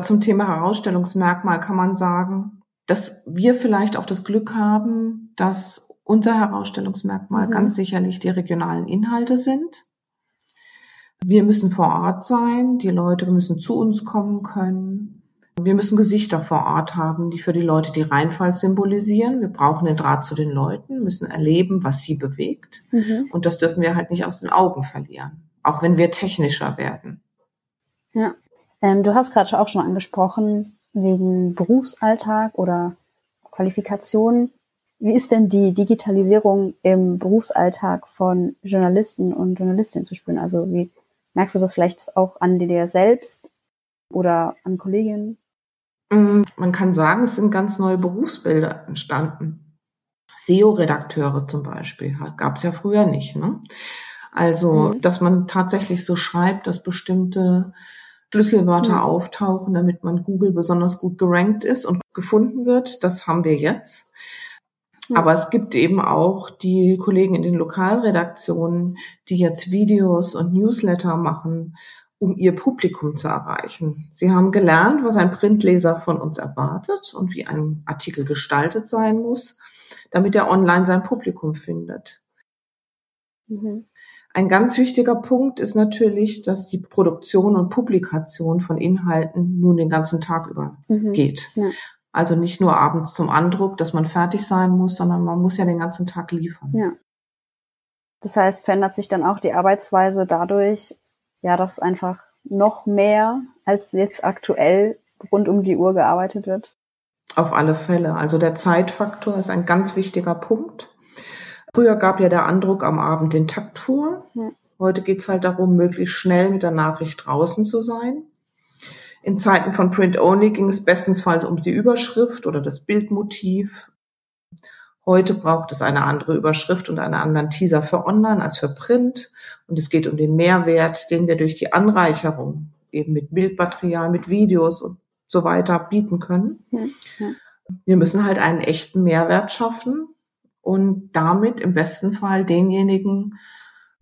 Zum 0.00 0.20
Thema 0.20 0.48
Herausstellungsmerkmal 0.48 1.60
kann 1.60 1.76
man 1.76 1.96
sagen, 1.96 2.62
dass 2.86 3.22
wir 3.26 3.54
vielleicht 3.54 3.96
auch 3.96 4.06
das 4.06 4.24
Glück 4.24 4.54
haben, 4.54 5.32
dass 5.36 5.88
unser 6.04 6.38
Herausstellungsmerkmal 6.38 7.46
mhm. 7.46 7.50
ganz 7.50 7.74
sicherlich 7.74 8.18
die 8.18 8.30
regionalen 8.30 8.88
Inhalte 8.88 9.36
sind. 9.36 9.84
Wir 11.24 11.44
müssen 11.44 11.70
vor 11.70 11.88
Ort 11.88 12.24
sein, 12.24 12.78
die 12.78 12.90
Leute 12.90 13.30
müssen 13.30 13.58
zu 13.58 13.78
uns 13.78 14.04
kommen 14.04 14.42
können. 14.42 15.22
Wir 15.60 15.74
müssen 15.74 15.96
Gesichter 15.96 16.40
vor 16.40 16.64
Ort 16.66 16.96
haben, 16.96 17.30
die 17.30 17.38
für 17.38 17.52
die 17.52 17.60
Leute 17.60 17.92
die 17.92 18.02
Rheinfall 18.02 18.54
symbolisieren. 18.54 19.40
Wir 19.40 19.48
brauchen 19.48 19.86
den 19.86 19.96
Draht 19.96 20.24
zu 20.24 20.34
den 20.34 20.50
Leuten, 20.50 21.04
müssen 21.04 21.30
erleben, 21.30 21.84
was 21.84 22.02
sie 22.02 22.16
bewegt. 22.16 22.82
Mhm. 22.90 23.28
Und 23.32 23.46
das 23.46 23.58
dürfen 23.58 23.82
wir 23.82 23.94
halt 23.94 24.10
nicht 24.10 24.24
aus 24.24 24.40
den 24.40 24.50
Augen 24.50 24.82
verlieren, 24.82 25.42
auch 25.62 25.82
wenn 25.82 25.98
wir 25.98 26.10
technischer 26.10 26.76
werden. 26.78 27.20
Ja, 28.14 28.34
ähm, 28.80 29.02
du 29.02 29.14
hast 29.14 29.32
gerade 29.32 29.60
auch 29.60 29.68
schon 29.68 29.82
angesprochen, 29.82 30.76
wegen 30.92 31.54
Berufsalltag 31.54 32.58
oder 32.58 32.96
Qualifikation. 33.50 34.50
Wie 34.98 35.14
ist 35.14 35.32
denn 35.32 35.48
die 35.48 35.72
Digitalisierung 35.72 36.74
im 36.82 37.18
Berufsalltag 37.18 38.06
von 38.08 38.56
Journalisten 38.62 39.32
und 39.32 39.58
Journalistinnen 39.58 40.06
zu 40.06 40.14
spüren? 40.14 40.38
Also 40.38 40.70
wie 40.72 40.90
merkst 41.34 41.54
du 41.54 41.58
das 41.58 41.74
vielleicht 41.74 42.16
auch 42.16 42.40
an 42.40 42.58
dir 42.58 42.86
selbst 42.86 43.50
oder 44.10 44.56
an 44.64 44.78
Kolleginnen? 44.78 45.38
Mm, 46.10 46.42
man 46.56 46.72
kann 46.72 46.92
sagen, 46.92 47.24
es 47.24 47.36
sind 47.36 47.50
ganz 47.50 47.78
neue 47.78 47.98
Berufsbilder 47.98 48.86
entstanden. 48.86 49.78
SEO-Redakteure 50.36 51.46
zum 51.46 51.62
Beispiel 51.62 52.16
gab 52.36 52.56
es 52.56 52.62
ja 52.62 52.72
früher 52.72 53.06
nicht. 53.06 53.36
Ne? 53.36 53.60
Also, 54.32 54.94
mhm. 54.94 55.00
dass 55.00 55.20
man 55.20 55.46
tatsächlich 55.46 56.04
so 56.04 56.16
schreibt, 56.16 56.66
dass 56.66 56.82
bestimmte 56.82 57.72
Schlüsselwörter 58.32 58.96
mhm. 58.96 59.02
auftauchen, 59.02 59.74
damit 59.74 60.04
man 60.04 60.22
Google 60.22 60.52
besonders 60.52 60.98
gut 60.98 61.18
gerankt 61.18 61.64
ist 61.64 61.84
und 61.84 62.00
gefunden 62.14 62.64
wird. 62.64 63.04
Das 63.04 63.26
haben 63.26 63.44
wir 63.44 63.56
jetzt. 63.56 64.10
Aber 65.14 65.32
es 65.32 65.50
gibt 65.50 65.74
eben 65.74 66.00
auch 66.00 66.50
die 66.50 66.96
Kollegen 66.96 67.34
in 67.34 67.42
den 67.42 67.54
Lokalredaktionen, 67.54 68.98
die 69.28 69.36
jetzt 69.36 69.70
Videos 69.70 70.34
und 70.34 70.52
Newsletter 70.52 71.16
machen, 71.16 71.76
um 72.18 72.36
ihr 72.36 72.54
Publikum 72.54 73.16
zu 73.16 73.26
erreichen. 73.26 74.08
Sie 74.12 74.30
haben 74.30 74.52
gelernt, 74.52 75.02
was 75.04 75.16
ein 75.16 75.32
Printleser 75.32 75.98
von 75.98 76.20
uns 76.20 76.38
erwartet 76.38 77.14
und 77.14 77.34
wie 77.34 77.46
ein 77.46 77.82
Artikel 77.84 78.24
gestaltet 78.24 78.86
sein 78.86 79.18
muss, 79.18 79.58
damit 80.12 80.36
er 80.36 80.48
online 80.48 80.86
sein 80.86 81.02
Publikum 81.02 81.56
findet. 81.56 82.22
Mhm. 83.48 83.86
Ein 84.34 84.48
ganz 84.48 84.78
wichtiger 84.78 85.16
Punkt 85.16 85.60
ist 85.60 85.74
natürlich, 85.74 86.42
dass 86.42 86.68
die 86.68 86.78
Produktion 86.78 87.56
und 87.56 87.68
Publikation 87.68 88.60
von 88.60 88.78
Inhalten 88.78 89.58
nun 89.60 89.76
den 89.76 89.88
ganzen 89.88 90.20
Tag 90.20 90.46
über 90.46 90.78
mhm. 90.88 91.12
geht. 91.12 91.50
Ja. 91.54 91.70
Also 92.12 92.36
nicht 92.36 92.60
nur 92.60 92.76
abends 92.76 93.14
zum 93.14 93.30
Andruck, 93.30 93.78
dass 93.78 93.94
man 93.94 94.04
fertig 94.04 94.46
sein 94.46 94.70
muss, 94.70 94.96
sondern 94.96 95.24
man 95.24 95.40
muss 95.40 95.56
ja 95.56 95.64
den 95.64 95.78
ganzen 95.78 96.06
Tag 96.06 96.30
liefern. 96.30 96.72
Ja. 96.74 96.92
Das 98.20 98.36
heißt, 98.36 98.64
verändert 98.64 98.94
sich 98.94 99.08
dann 99.08 99.24
auch 99.24 99.40
die 99.40 99.54
Arbeitsweise 99.54 100.26
dadurch, 100.26 100.94
ja, 101.40 101.56
dass 101.56 101.78
einfach 101.78 102.20
noch 102.44 102.86
mehr, 102.86 103.40
als 103.64 103.92
jetzt 103.92 104.24
aktuell 104.24 104.98
rund 105.30 105.48
um 105.48 105.62
die 105.62 105.76
Uhr 105.76 105.94
gearbeitet 105.94 106.46
wird? 106.46 106.76
Auf 107.34 107.52
alle 107.52 107.74
Fälle. 107.74 108.14
Also 108.14 108.38
der 108.38 108.54
Zeitfaktor 108.54 109.36
ist 109.36 109.50
ein 109.50 109.64
ganz 109.64 109.96
wichtiger 109.96 110.34
Punkt. 110.34 110.88
Früher 111.74 111.96
gab 111.96 112.20
ja 112.20 112.28
der 112.28 112.44
Andruck 112.44 112.84
am 112.84 112.98
Abend 112.98 113.32
den 113.32 113.48
Takt 113.48 113.78
vor. 113.78 114.26
Ja. 114.34 114.50
Heute 114.78 115.02
geht's 115.02 115.28
halt 115.28 115.44
darum, 115.44 115.76
möglichst 115.76 116.14
schnell 116.14 116.50
mit 116.50 116.62
der 116.62 116.72
Nachricht 116.72 117.24
draußen 117.24 117.64
zu 117.64 117.80
sein. 117.80 118.24
In 119.22 119.38
Zeiten 119.38 119.72
von 119.72 119.90
Print 119.90 120.18
Only 120.18 120.50
ging 120.50 120.68
es 120.68 120.84
bestensfalls 120.84 121.44
um 121.44 121.60
die 121.60 121.70
Überschrift 121.70 122.46
oder 122.46 122.60
das 122.60 122.80
Bildmotiv. 122.80 123.92
Heute 125.06 125.34
braucht 125.34 125.72
es 125.72 125.82
eine 125.82 126.04
andere 126.04 126.36
Überschrift 126.36 126.88
und 126.88 126.98
einen 126.98 127.14
anderen 127.14 127.50
Teaser 127.50 127.82
für 127.82 128.06
Online 128.06 128.42
als 128.42 128.58
für 128.58 128.68
Print. 128.68 129.30
Und 129.66 129.78
es 129.78 129.90
geht 129.90 130.06
um 130.06 130.16
den 130.16 130.36
Mehrwert, 130.36 131.10
den 131.10 131.26
wir 131.26 131.36
durch 131.36 131.56
die 131.56 131.72
Anreicherung 131.72 132.70
eben 132.90 133.12
mit 133.12 133.32
Bildmaterial, 133.32 134.10
mit 134.10 134.28
Videos 134.28 134.82
und 134.82 134.98
so 135.26 135.44
weiter 135.44 135.78
bieten 135.78 136.18
können. 136.18 136.64
Ja, 136.70 136.80
ja. 137.18 137.32
Wir 137.84 137.96
müssen 137.96 138.24
halt 138.24 138.38
einen 138.38 138.60
echten 138.60 139.02
Mehrwert 139.02 139.50
schaffen 139.50 140.08
und 140.60 141.10
damit 141.12 141.60
im 141.60 141.72
besten 141.72 142.12
Fall 142.12 142.44
denjenigen 142.44 143.38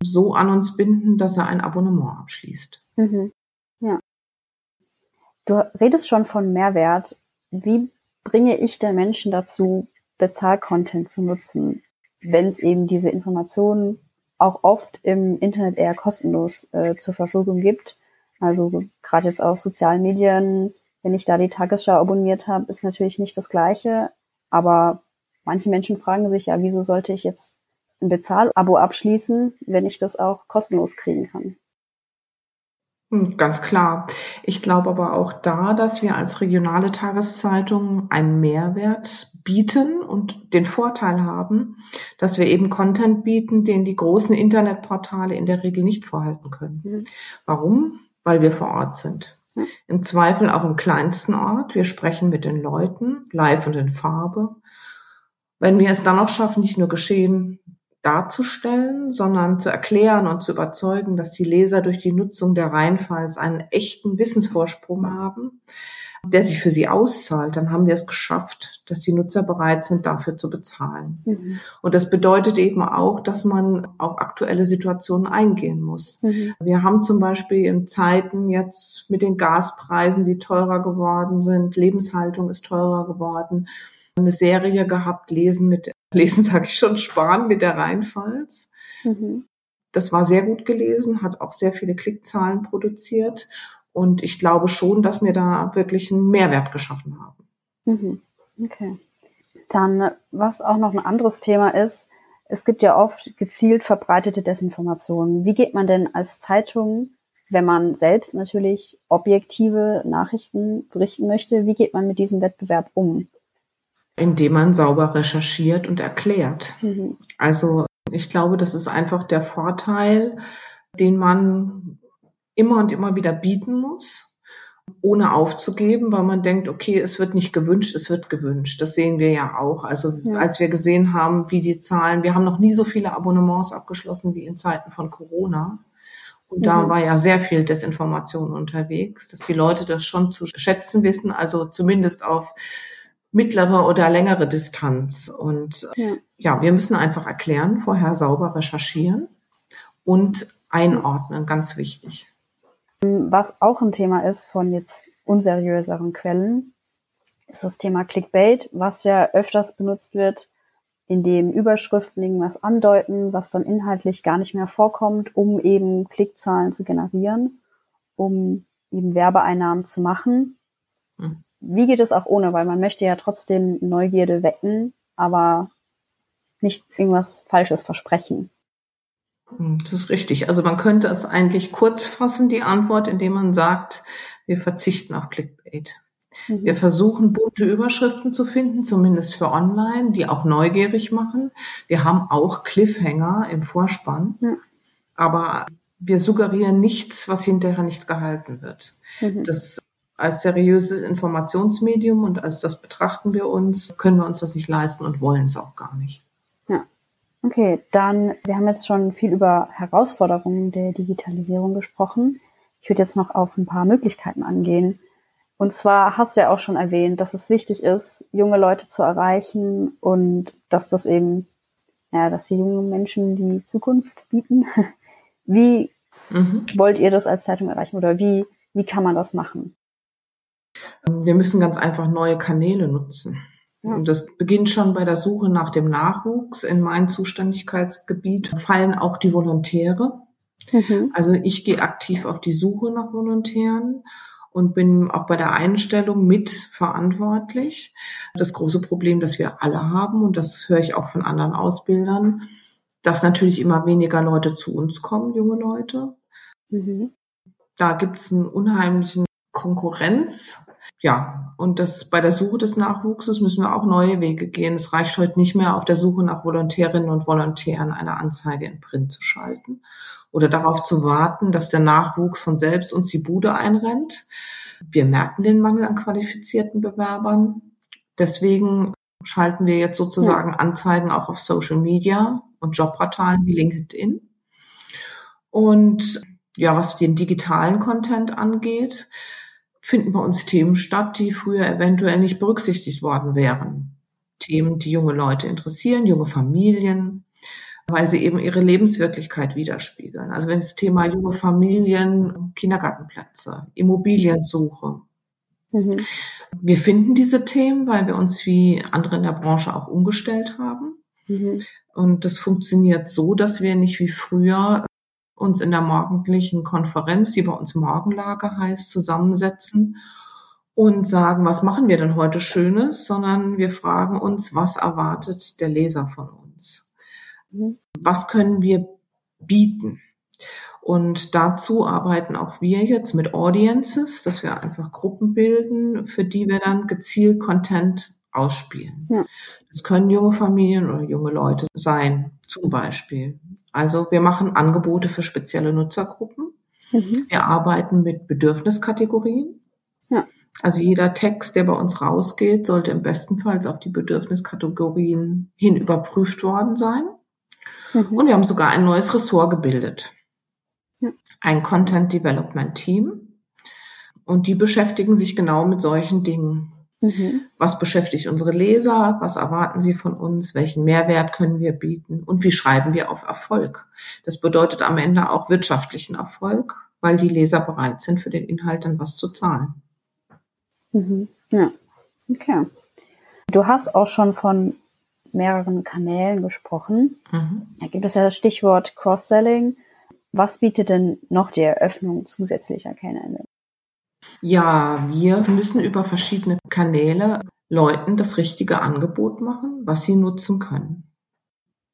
so 0.03 0.33
an 0.33 0.49
uns 0.49 0.75
binden, 0.75 1.17
dass 1.17 1.37
er 1.37 1.47
ein 1.47 1.61
Abonnement 1.61 2.19
abschließt. 2.19 2.83
Mhm. 2.97 3.31
Du 5.51 5.57
redest 5.81 6.07
schon 6.07 6.23
von 6.23 6.53
Mehrwert. 6.53 7.17
Wie 7.49 7.89
bringe 8.23 8.55
ich 8.55 8.79
den 8.79 8.95
Menschen 8.95 9.33
dazu, 9.33 9.89
Bezahlcontent 10.17 11.11
zu 11.11 11.21
nutzen, 11.21 11.83
wenn 12.21 12.47
es 12.47 12.59
eben 12.59 12.87
diese 12.87 13.09
Informationen 13.09 13.99
auch 14.37 14.63
oft 14.63 14.97
im 15.03 15.37
Internet 15.39 15.77
eher 15.77 15.93
kostenlos 15.93 16.69
äh, 16.71 16.95
zur 16.95 17.15
Verfügung 17.15 17.59
gibt? 17.59 17.97
Also 18.39 18.81
gerade 19.01 19.27
jetzt 19.27 19.43
auf 19.43 19.59
sozialen 19.59 20.03
Medien, 20.03 20.73
wenn 21.03 21.13
ich 21.13 21.25
da 21.25 21.37
die 21.37 21.49
Tagesschau 21.49 21.95
abonniert 21.95 22.47
habe, 22.47 22.71
ist 22.71 22.85
natürlich 22.85 23.19
nicht 23.19 23.35
das 23.35 23.49
Gleiche. 23.49 24.11
Aber 24.51 25.01
manche 25.43 25.69
Menschen 25.69 25.97
fragen 25.97 26.29
sich 26.29 26.45
ja, 26.45 26.61
wieso 26.61 26.81
sollte 26.81 27.11
ich 27.11 27.25
jetzt 27.25 27.55
ein 28.01 28.07
Bezahlabo 28.07 28.77
abschließen, 28.77 29.53
wenn 29.67 29.85
ich 29.85 29.99
das 29.99 30.15
auch 30.15 30.47
kostenlos 30.47 30.95
kriegen 30.95 31.27
kann. 31.29 31.57
Hm, 33.11 33.35
ganz 33.35 33.61
klar. 33.61 34.07
Ich 34.41 34.61
glaube 34.61 34.89
aber 34.89 35.13
auch 35.13 35.33
da, 35.33 35.73
dass 35.73 36.01
wir 36.01 36.15
als 36.15 36.39
regionale 36.41 36.91
Tageszeitung 36.91 38.07
einen 38.09 38.39
Mehrwert 38.39 39.31
bieten 39.43 40.01
und 40.01 40.53
den 40.53 40.65
Vorteil 40.65 41.21
haben, 41.21 41.75
dass 42.17 42.37
wir 42.37 42.47
eben 42.47 42.69
Content 42.69 43.23
bieten, 43.23 43.65
den 43.65 43.83
die 43.83 43.95
großen 43.95 44.33
Internetportale 44.33 45.35
in 45.35 45.45
der 45.45 45.63
Regel 45.63 45.83
nicht 45.83 46.05
vorhalten 46.05 46.49
können. 46.51 46.81
Mhm. 46.83 47.03
Warum? 47.45 47.99
Weil 48.23 48.41
wir 48.41 48.51
vor 48.51 48.69
Ort 48.69 48.97
sind. 48.97 49.37
Mhm. 49.55 49.67
Im 49.87 50.03
Zweifel 50.03 50.49
auch 50.49 50.63
im 50.63 50.77
kleinsten 50.77 51.33
Ort. 51.33 51.75
Wir 51.75 51.83
sprechen 51.83 52.29
mit 52.29 52.45
den 52.45 52.61
Leuten, 52.61 53.25
live 53.31 53.67
und 53.67 53.75
in 53.75 53.89
Farbe. 53.89 54.55
Wenn 55.59 55.79
wir 55.79 55.89
es 55.89 56.03
dann 56.03 56.17
auch 56.17 56.29
schaffen, 56.29 56.61
nicht 56.61 56.77
nur 56.77 56.87
geschehen 56.87 57.59
darzustellen, 58.01 59.11
sondern 59.11 59.59
zu 59.59 59.69
erklären 59.69 60.27
und 60.27 60.43
zu 60.43 60.53
überzeugen, 60.53 61.17
dass 61.17 61.31
die 61.31 61.43
Leser 61.43 61.81
durch 61.81 61.99
die 61.99 62.13
Nutzung 62.13 62.55
der 62.55 62.67
Rheinfalls 62.67 63.37
einen 63.37 63.61
echten 63.71 64.17
Wissensvorsprung 64.17 65.05
haben, 65.05 65.61
der 66.23 66.43
sich 66.43 66.59
für 66.59 66.69
sie 66.69 66.87
auszahlt, 66.87 67.57
dann 67.57 67.71
haben 67.71 67.87
wir 67.87 67.95
es 67.95 68.05
geschafft, 68.05 68.83
dass 68.85 68.99
die 68.99 69.11
Nutzer 69.11 69.41
bereit 69.41 69.85
sind, 69.85 70.05
dafür 70.05 70.37
zu 70.37 70.51
bezahlen. 70.51 71.23
Mhm. 71.25 71.59
Und 71.81 71.95
das 71.95 72.11
bedeutet 72.11 72.59
eben 72.59 72.83
auch, 72.83 73.21
dass 73.21 73.43
man 73.43 73.87
auf 73.97 74.19
aktuelle 74.19 74.65
Situationen 74.65 75.25
eingehen 75.25 75.81
muss. 75.81 76.19
Mhm. 76.21 76.53
Wir 76.59 76.83
haben 76.83 77.01
zum 77.01 77.19
Beispiel 77.19 77.65
in 77.65 77.87
Zeiten 77.87 78.49
jetzt 78.49 79.09
mit 79.09 79.23
den 79.23 79.35
Gaspreisen, 79.35 80.23
die 80.23 80.37
teurer 80.37 80.81
geworden 80.81 81.41
sind, 81.41 81.75
Lebenshaltung 81.75 82.51
ist 82.51 82.65
teurer 82.65 83.07
geworden, 83.07 83.67
eine 84.15 84.31
Serie 84.31 84.85
gehabt, 84.85 85.31
Lesen 85.31 85.69
mit 85.69 85.91
Lesen 86.13 86.43
sage 86.43 86.65
ich 86.65 86.75
schon, 86.75 86.97
Sparen 86.97 87.47
mit 87.47 87.61
der 87.61 87.77
Rheinpfalz. 87.77 88.69
Mhm. 89.03 89.45
Das 89.91 90.11
war 90.11 90.25
sehr 90.25 90.43
gut 90.43 90.65
gelesen, 90.65 91.21
hat 91.21 91.41
auch 91.41 91.51
sehr 91.51 91.73
viele 91.73 91.95
Klickzahlen 91.95 92.63
produziert. 92.63 93.47
Und 93.93 94.23
ich 94.23 94.39
glaube 94.39 94.67
schon, 94.67 95.01
dass 95.01 95.21
wir 95.21 95.33
da 95.33 95.71
wirklich 95.73 96.11
einen 96.11 96.29
Mehrwert 96.29 96.71
geschaffen 96.71 97.17
haben. 97.19 97.47
Mhm. 97.85 98.21
Okay. 98.63 98.97
Dann, 99.69 100.11
was 100.31 100.61
auch 100.61 100.77
noch 100.77 100.91
ein 100.91 100.99
anderes 100.99 101.39
Thema 101.39 101.69
ist, 101.69 102.09
es 102.45 102.65
gibt 102.65 102.83
ja 102.83 102.97
oft 102.97 103.37
gezielt 103.37 103.83
verbreitete 103.83 104.41
Desinformationen. 104.41 105.45
Wie 105.45 105.53
geht 105.53 105.73
man 105.73 105.87
denn 105.87 106.13
als 106.13 106.41
Zeitung, 106.41 107.11
wenn 107.49 107.63
man 107.65 107.95
selbst 107.95 108.33
natürlich 108.33 108.97
objektive 109.07 110.03
Nachrichten 110.05 110.87
berichten 110.89 111.27
möchte, 111.27 111.65
wie 111.65 111.75
geht 111.75 111.93
man 111.93 112.07
mit 112.07 112.19
diesem 112.19 112.41
Wettbewerb 112.41 112.91
um? 112.93 113.27
Indem 114.21 114.53
man 114.53 114.73
sauber 114.75 115.15
recherchiert 115.15 115.87
und 115.87 115.99
erklärt. 115.99 116.75
Mhm. 116.81 117.17
Also 117.39 117.87
ich 118.11 118.29
glaube, 118.29 118.55
das 118.55 118.75
ist 118.75 118.87
einfach 118.87 119.23
der 119.23 119.41
Vorteil, 119.41 120.37
den 120.99 121.17
man 121.17 121.99
immer 122.53 122.77
und 122.77 122.91
immer 122.91 123.15
wieder 123.15 123.33
bieten 123.33 123.73
muss, 123.73 124.31
ohne 125.01 125.33
aufzugeben, 125.33 126.11
weil 126.11 126.21
man 126.21 126.43
denkt, 126.43 126.67
okay, 126.67 126.99
es 126.99 127.17
wird 127.17 127.33
nicht 127.33 127.51
gewünscht, 127.51 127.95
es 127.95 128.11
wird 128.11 128.29
gewünscht. 128.29 128.79
Das 128.79 128.93
sehen 128.93 129.17
wir 129.17 129.31
ja 129.31 129.57
auch. 129.57 129.85
Also 129.85 130.11
ja. 130.23 130.37
als 130.37 130.59
wir 130.59 130.69
gesehen 130.69 131.13
haben, 131.13 131.49
wie 131.49 131.61
die 131.61 131.79
Zahlen, 131.79 132.21
wir 132.21 132.35
haben 132.35 132.43
noch 132.43 132.59
nie 132.59 132.73
so 132.73 132.83
viele 132.83 133.15
Abonnements 133.15 133.71
abgeschlossen 133.71 134.35
wie 134.35 134.45
in 134.45 134.55
Zeiten 134.55 134.91
von 134.91 135.09
Corona. 135.09 135.79
Und 136.47 136.59
mhm. 136.59 136.63
da 136.63 136.89
war 136.89 137.03
ja 137.03 137.17
sehr 137.17 137.39
viel 137.39 137.63
Desinformation 137.63 138.53
unterwegs, 138.53 139.29
dass 139.29 139.39
die 139.39 139.53
Leute 139.53 139.85
das 139.85 140.05
schon 140.05 140.31
zu 140.31 140.45
schätzen 140.45 141.01
wissen, 141.01 141.31
also 141.31 141.65
zumindest 141.65 142.23
auf 142.23 142.53
mittlere 143.31 143.85
oder 143.87 144.09
längere 144.09 144.47
Distanz. 144.47 145.29
Und 145.29 145.89
ja. 145.95 146.15
ja, 146.37 146.61
wir 146.61 146.71
müssen 146.73 146.95
einfach 146.95 147.25
erklären, 147.25 147.77
vorher 147.77 148.15
sauber 148.15 148.55
recherchieren 148.55 149.27
und 150.03 150.47
einordnen, 150.69 151.45
ganz 151.45 151.77
wichtig. 151.77 152.27
Was 153.01 153.61
auch 153.61 153.81
ein 153.81 153.91
Thema 153.91 154.27
ist 154.27 154.45
von 154.45 154.71
jetzt 154.71 155.09
unseriöseren 155.25 156.13
Quellen, 156.13 156.73
ist 157.47 157.63
das 157.63 157.77
Thema 157.77 158.03
Clickbait, 158.05 158.69
was 158.71 159.03
ja 159.03 159.29
öfters 159.31 159.75
benutzt 159.75 160.13
wird, 160.13 160.49
indem 161.07 161.51
Überschriften 161.51 162.23
irgendwas 162.23 162.63
andeuten, 162.63 163.33
was 163.33 163.49
dann 163.49 163.63
inhaltlich 163.63 164.23
gar 164.23 164.37
nicht 164.37 164.53
mehr 164.53 164.67
vorkommt, 164.67 165.35
um 165.35 165.59
eben 165.59 166.07
Klickzahlen 166.07 166.71
zu 166.71 166.83
generieren, 166.83 167.59
um 168.15 168.65
eben 168.91 169.15
Werbeeinnahmen 169.15 169.83
zu 169.83 169.99
machen. 169.99 170.57
Hm 171.17 171.43
wie 171.61 171.87
geht 171.87 171.99
es 171.99 172.11
auch 172.11 172.25
ohne? 172.25 172.53
Weil 172.53 172.65
man 172.65 172.79
möchte 172.79 173.05
ja 173.05 173.15
trotzdem 173.15 173.77
Neugierde 173.81 174.43
wecken, 174.43 174.93
aber 175.15 175.69
nicht 176.59 176.83
irgendwas 176.97 177.43
Falsches 177.47 177.83
versprechen. 177.83 178.49
Hm, 179.57 179.79
das 179.83 179.93
ist 179.93 180.09
richtig. 180.09 180.49
Also 180.49 180.63
man 180.63 180.77
könnte 180.77 181.07
es 181.07 181.25
eigentlich 181.25 181.71
kurz 181.71 182.05
fassen, 182.05 182.49
die 182.49 182.61
Antwort, 182.61 183.07
indem 183.07 183.33
man 183.33 183.53
sagt, 183.53 184.03
wir 184.45 184.57
verzichten 184.57 185.13
auf 185.13 185.29
Clickbait. 185.29 185.95
Mhm. 186.47 186.63
Wir 186.63 186.75
versuchen 186.75 187.33
bunte 187.33 187.65
Überschriften 187.65 188.33
zu 188.33 188.45
finden, 188.45 188.83
zumindest 188.83 189.35
für 189.35 189.51
online, 189.51 190.11
die 190.11 190.27
auch 190.27 190.45
neugierig 190.45 191.11
machen. 191.11 191.51
Wir 191.87 192.03
haben 192.03 192.29
auch 192.29 192.63
Cliffhanger 192.63 193.49
im 193.51 193.63
Vorspann, 193.63 194.35
ja. 194.39 194.55
aber 195.15 195.65
wir 195.99 196.17
suggerieren 196.17 196.79
nichts, 196.79 197.27
was 197.27 197.43
hinterher 197.43 197.83
nicht 197.83 198.07
gehalten 198.07 198.61
wird. 198.61 198.95
Mhm. 199.19 199.43
Das 199.43 199.79
als 200.21 200.43
seriöses 200.43 201.01
Informationsmedium 201.01 202.23
und 202.23 202.43
als 202.43 202.61
das 202.61 202.81
betrachten 202.81 203.33
wir 203.33 203.47
uns, 203.47 203.95
können 203.97 204.17
wir 204.17 204.25
uns 204.25 204.39
das 204.39 204.55
nicht 204.55 204.67
leisten 204.67 205.03
und 205.03 205.19
wollen 205.19 205.45
es 205.45 205.57
auch 205.57 205.75
gar 205.75 205.95
nicht. 205.95 206.23
Ja. 206.67 206.83
Okay, 207.41 207.79
dann, 207.91 208.35
wir 208.43 208.55
haben 208.55 208.67
jetzt 208.67 208.85
schon 208.85 209.11
viel 209.13 209.33
über 209.33 209.69
Herausforderungen 209.71 210.71
der 210.71 210.93
Digitalisierung 210.93 211.73
gesprochen. 211.73 212.39
Ich 212.81 212.89
würde 212.89 213.01
jetzt 213.01 213.15
noch 213.15 213.33
auf 213.33 213.57
ein 213.57 213.65
paar 213.65 213.85
Möglichkeiten 213.85 214.43
angehen. 214.43 214.99
Und 215.57 215.73
zwar 215.73 216.17
hast 216.17 216.37
du 216.37 216.41
ja 216.41 216.49
auch 216.49 216.59
schon 216.59 216.75
erwähnt, 216.75 217.19
dass 217.19 217.33
es 217.33 217.49
wichtig 217.49 217.83
ist, 217.83 218.25
junge 218.31 218.57
Leute 218.57 218.87
zu 218.87 219.01
erreichen 219.01 219.97
und 220.01 220.55
dass 220.69 220.89
das 220.89 221.07
eben, 221.07 221.47
ja, 222.11 222.29
dass 222.29 222.45
die 222.45 222.57
jungen 222.57 222.89
Menschen 222.89 223.35
die 223.35 223.65
Zukunft 223.65 224.27
bieten. 224.29 224.65
Wie 225.45 225.89
mhm. 226.29 226.65
wollt 226.75 226.99
ihr 226.99 227.09
das 227.09 227.25
als 227.25 227.43
Zeitung 227.43 227.69
erreichen 227.69 227.97
oder 227.97 228.19
wie, 228.19 228.45
wie 228.73 228.85
kann 228.85 229.03
man 229.03 229.15
das 229.15 229.33
machen? 229.33 229.75
Wir 231.07 231.35
müssen 231.35 231.59
ganz 231.59 231.77
einfach 231.77 232.07
neue 232.07 232.37
Kanäle 232.37 232.87
nutzen. 232.87 233.41
Und 233.83 234.07
das 234.07 234.27
beginnt 234.37 234.69
schon 234.69 234.93
bei 234.93 235.05
der 235.05 235.15
Suche 235.15 235.49
nach 235.49 235.71
dem 235.71 235.89
Nachwuchs. 235.89 236.63
In 236.63 236.81
mein 236.81 237.09
Zuständigkeitsgebiet 237.09 238.51
fallen 238.59 238.93
auch 238.93 239.17
die 239.17 239.33
Volontäre. 239.33 240.21
Mhm. 240.71 241.11
Also 241.13 241.33
ich 241.33 241.65
gehe 241.65 241.81
aktiv 241.81 242.25
auf 242.25 242.39
die 242.39 242.51
Suche 242.51 242.91
nach 242.91 243.11
Volontären 243.11 244.03
und 244.51 244.75
bin 244.75 245.09
auch 245.09 245.25
bei 245.25 245.35
der 245.35 245.53
Einstellung 245.53 246.27
mitverantwortlich. 246.27 247.95
Das 248.35 248.53
große 248.53 248.81
Problem, 248.81 249.19
das 249.19 249.39
wir 249.39 249.63
alle 249.63 249.89
haben, 249.89 250.21
und 250.21 250.37
das 250.37 250.69
höre 250.69 250.79
ich 250.79 250.93
auch 250.93 251.05
von 251.05 251.23
anderen 251.23 251.53
Ausbildern, 251.53 252.43
dass 253.01 253.23
natürlich 253.23 253.59
immer 253.59 253.87
weniger 253.87 254.21
Leute 254.21 254.53
zu 254.53 254.75
uns 254.75 255.01
kommen, 255.01 255.33
junge 255.33 255.59
Leute. 255.59 256.15
Mhm. 256.69 257.11
Da 257.77 257.93
gibt 257.93 258.19
es 258.19 258.31
einen 258.31 258.45
unheimlichen 258.45 259.25
Konkurrenz. 259.61 260.65
Ja, 260.99 261.53
und 261.57 261.79
das 261.79 262.09
bei 262.09 262.19
der 262.19 262.31
Suche 262.31 262.57
des 262.57 262.77
Nachwuchses 262.77 263.41
müssen 263.41 263.63
wir 263.63 263.75
auch 263.75 263.85
neue 263.85 264.19
Wege 264.19 264.47
gehen. 264.47 264.75
Es 264.75 264.91
reicht 264.93 265.17
heute 265.17 265.39
nicht 265.39 265.55
mehr, 265.55 265.75
auf 265.75 265.85
der 265.85 265.95
Suche 265.95 266.23
nach 266.23 266.43
Volontärinnen 266.43 267.09
und 267.09 267.27
Volontären 267.27 267.91
eine 267.91 268.17
Anzeige 268.17 268.65
in 268.65 268.81
Print 268.81 269.13
zu 269.13 269.21
schalten 269.21 269.81
oder 270.31 270.49
darauf 270.49 270.83
zu 270.83 271.03
warten, 271.03 271.51
dass 271.51 271.69
der 271.69 271.79
Nachwuchs 271.79 272.41
von 272.41 272.57
selbst 272.57 272.93
uns 272.93 273.09
die 273.09 273.19
Bude 273.19 273.53
einrennt. 273.53 274.25
Wir 274.89 275.05
merken 275.05 275.43
den 275.43 275.59
Mangel 275.59 275.85
an 275.85 275.95
qualifizierten 275.95 276.81
Bewerbern. 276.81 277.61
Deswegen 278.17 278.93
schalten 279.23 279.65
wir 279.65 279.77
jetzt 279.77 279.97
sozusagen 279.97 280.55
Anzeigen 280.55 281.11
auch 281.11 281.29
auf 281.29 281.39
Social 281.39 281.77
Media 281.77 282.41
und 282.59 282.77
Jobportalen 282.77 283.45
wie 283.45 283.55
LinkedIn. 283.55 284.21
Und 285.51 286.21
ja, 286.57 286.75
was 286.75 286.97
den 286.97 287.15
digitalen 287.15 287.79
Content 287.79 288.37
angeht, 288.37 289.07
finden 289.81 290.13
bei 290.13 290.19
uns 290.19 290.45
Themen 290.45 290.75
statt, 290.75 291.19
die 291.19 291.31
früher 291.31 291.67
eventuell 291.67 292.19
nicht 292.19 292.39
berücksichtigt 292.39 293.01
worden 293.01 293.35
wären. 293.35 293.97
Themen, 294.39 294.79
die 294.79 294.91
junge 294.91 295.13
Leute 295.13 295.47
interessieren, 295.47 296.05
junge 296.05 296.25
Familien, 296.25 297.25
weil 297.87 298.07
sie 298.07 298.23
eben 298.23 298.39
ihre 298.39 298.61
Lebenswirklichkeit 298.61 299.55
widerspiegeln. 299.55 300.31
Also 300.31 300.47
wenn 300.47 300.59
das 300.59 300.75
Thema 300.75 301.05
junge 301.07 301.31
Familien, 301.31 302.53
Kindergartenplätze, 302.55 303.67
Immobiliensuche. 303.73 305.01
Mhm. 305.71 306.05
Wir 306.59 306.77
finden 306.77 307.15
diese 307.15 307.45
Themen, 307.45 307.87
weil 307.87 308.07
wir 308.07 308.15
uns 308.15 308.45
wie 308.45 308.83
andere 308.91 309.17
in 309.17 309.23
der 309.23 309.33
Branche 309.33 309.75
auch 309.75 309.87
umgestellt 309.87 310.57
haben. 310.57 310.95
Mhm. 311.27 311.63
Und 311.93 312.23
das 312.23 312.37
funktioniert 312.37 313.09
so, 313.09 313.35
dass 313.35 313.61
wir 313.61 313.75
nicht 313.75 313.99
wie 313.99 314.07
früher 314.07 314.85
uns 315.41 315.59
in 315.59 315.71
der 315.71 315.81
morgendlichen 315.81 316.63
Konferenz, 316.63 317.33
die 317.33 317.41
bei 317.41 317.53
uns 317.53 317.75
Morgenlage 317.75 318.57
heißt, 318.57 318.91
zusammensetzen 318.91 319.97
und 320.75 321.07
sagen, 321.07 321.43
was 321.43 321.63
machen 321.63 321.87
wir 321.87 321.97
denn 321.97 322.15
heute 322.15 322.39
Schönes, 322.39 323.05
sondern 323.05 323.57
wir 323.57 323.69
fragen 323.69 324.19
uns, 324.19 324.55
was 324.55 324.77
erwartet 324.77 325.59
der 325.59 325.69
Leser 325.69 326.07
von 326.07 326.29
uns? 326.29 326.89
Was 327.99 328.27
können 328.27 328.61
wir 328.61 328.87
bieten? 329.39 329.99
Und 330.81 331.35
dazu 331.35 331.85
arbeiten 331.85 332.35
auch 332.35 332.61
wir 332.61 332.83
jetzt 332.83 333.13
mit 333.13 333.33
Audiences, 333.33 334.23
dass 334.23 334.41
wir 334.41 334.61
einfach 334.61 334.91
Gruppen 334.91 335.33
bilden, 335.33 336.05
für 336.05 336.23
die 336.23 336.47
wir 336.47 336.59
dann 336.59 336.87
gezielt 336.87 337.39
Content 337.39 338.15
ausspielen. 338.31 339.07
Ja. 339.09 339.25
Das 339.69 339.83
können 339.83 340.09
junge 340.09 340.31
Familien 340.31 340.89
oder 340.89 341.03
junge 341.03 341.31
Leute 341.31 341.67
sein, 341.75 342.31
zum 342.51 342.69
Beispiel. 342.69 343.39
Also 343.71 344.07
wir 344.11 344.21
machen 344.21 344.55
Angebote 344.55 345.09
für 345.09 345.21
spezielle 345.21 345.73
Nutzergruppen. 345.73 346.53
Mhm. 346.91 347.25
Wir 347.29 347.45
arbeiten 347.45 348.03
mit 348.03 348.27
Bedürfniskategorien. 348.27 349.61
Ja. 350.09 350.27
Also 350.61 350.81
jeder 350.81 351.13
Text, 351.13 351.55
der 351.55 351.63
bei 351.63 351.73
uns 351.73 352.01
rausgeht, 352.01 352.67
sollte 352.67 352.91
im 352.91 353.01
bestenfalls 353.01 353.65
auf 353.65 353.79
die 353.79 353.89
Bedürfniskategorien 353.89 355.53
hin 355.55 355.77
überprüft 355.77 356.43
worden 356.43 356.75
sein. 356.75 357.03
Mhm. 357.93 358.17
Und 358.17 358.27
wir 358.27 358.33
haben 358.33 358.43
sogar 358.43 358.69
ein 358.69 358.83
neues 358.83 359.13
Ressort 359.13 359.49
gebildet. 359.49 360.13
Ja. 360.99 361.11
Ein 361.39 361.63
Content 361.63 362.11
Development 362.11 362.75
Team. 362.75 363.39
Und 364.25 364.47
die 364.47 364.55
beschäftigen 364.55 365.15
sich 365.15 365.35
genau 365.37 365.65
mit 365.65 365.81
solchen 365.81 366.23
Dingen. 366.23 366.73
Mhm. 367.01 367.41
Was 367.57 367.79
beschäftigt 367.79 368.27
unsere 368.27 368.51
Leser? 368.51 369.17
Was 369.21 369.35
erwarten 369.35 369.81
sie 369.81 369.95
von 369.95 370.13
uns? 370.13 370.53
Welchen 370.53 370.83
Mehrwert 370.83 371.33
können 371.33 371.59
wir 371.59 371.71
bieten? 371.71 372.23
Und 372.23 372.43
wie 372.43 372.51
schreiben 372.51 372.93
wir 372.93 373.09
auf 373.09 373.27
Erfolg? 373.27 373.87
Das 374.23 374.39
bedeutet 374.39 374.83
am 374.83 374.97
Ende 374.97 375.29
auch 375.29 375.49
wirtschaftlichen 375.49 376.15
Erfolg, 376.15 376.75
weil 377.01 377.17
die 377.17 377.29
Leser 377.29 377.61
bereit 377.61 378.01
sind, 378.01 378.19
für 378.19 378.29
den 378.29 378.45
Inhalt 378.45 378.85
dann 378.85 378.99
was 378.99 379.17
zu 379.17 379.29
zahlen. 379.29 379.73
Mhm. 380.91 381.27
Ja, 381.49 381.71
okay. 382.29 382.65
Du 383.51 383.65
hast 383.65 383.95
auch 383.95 384.07
schon 384.07 384.33
von 384.33 384.75
mehreren 385.33 385.83
Kanälen 385.83 386.43
gesprochen. 386.43 387.17
Mhm. 387.31 387.67
Da 387.79 387.87
gibt 387.87 388.05
es 388.05 388.13
ja 388.13 388.23
das 388.23 388.35
Stichwort 388.35 388.95
Cross-Selling. 388.95 389.75
Was 390.33 390.59
bietet 390.59 390.89
denn 390.89 391.17
noch 391.29 391.51
die 391.51 391.61
Eröffnung 391.61 392.25
zusätzlicher 392.25 392.93
Kanäle? 392.93 393.43
Ja, 394.41 395.07
wir 395.09 395.43
müssen 395.47 395.79
über 395.79 396.03
verschiedene 396.03 396.57
Kanäle 396.69 397.41
Leuten 397.69 398.17
das 398.17 398.37
richtige 398.37 398.81
Angebot 398.81 399.39
machen, 399.39 399.81
was 399.85 400.03
sie 400.03 400.15
nutzen 400.15 400.59
können. 400.59 401.11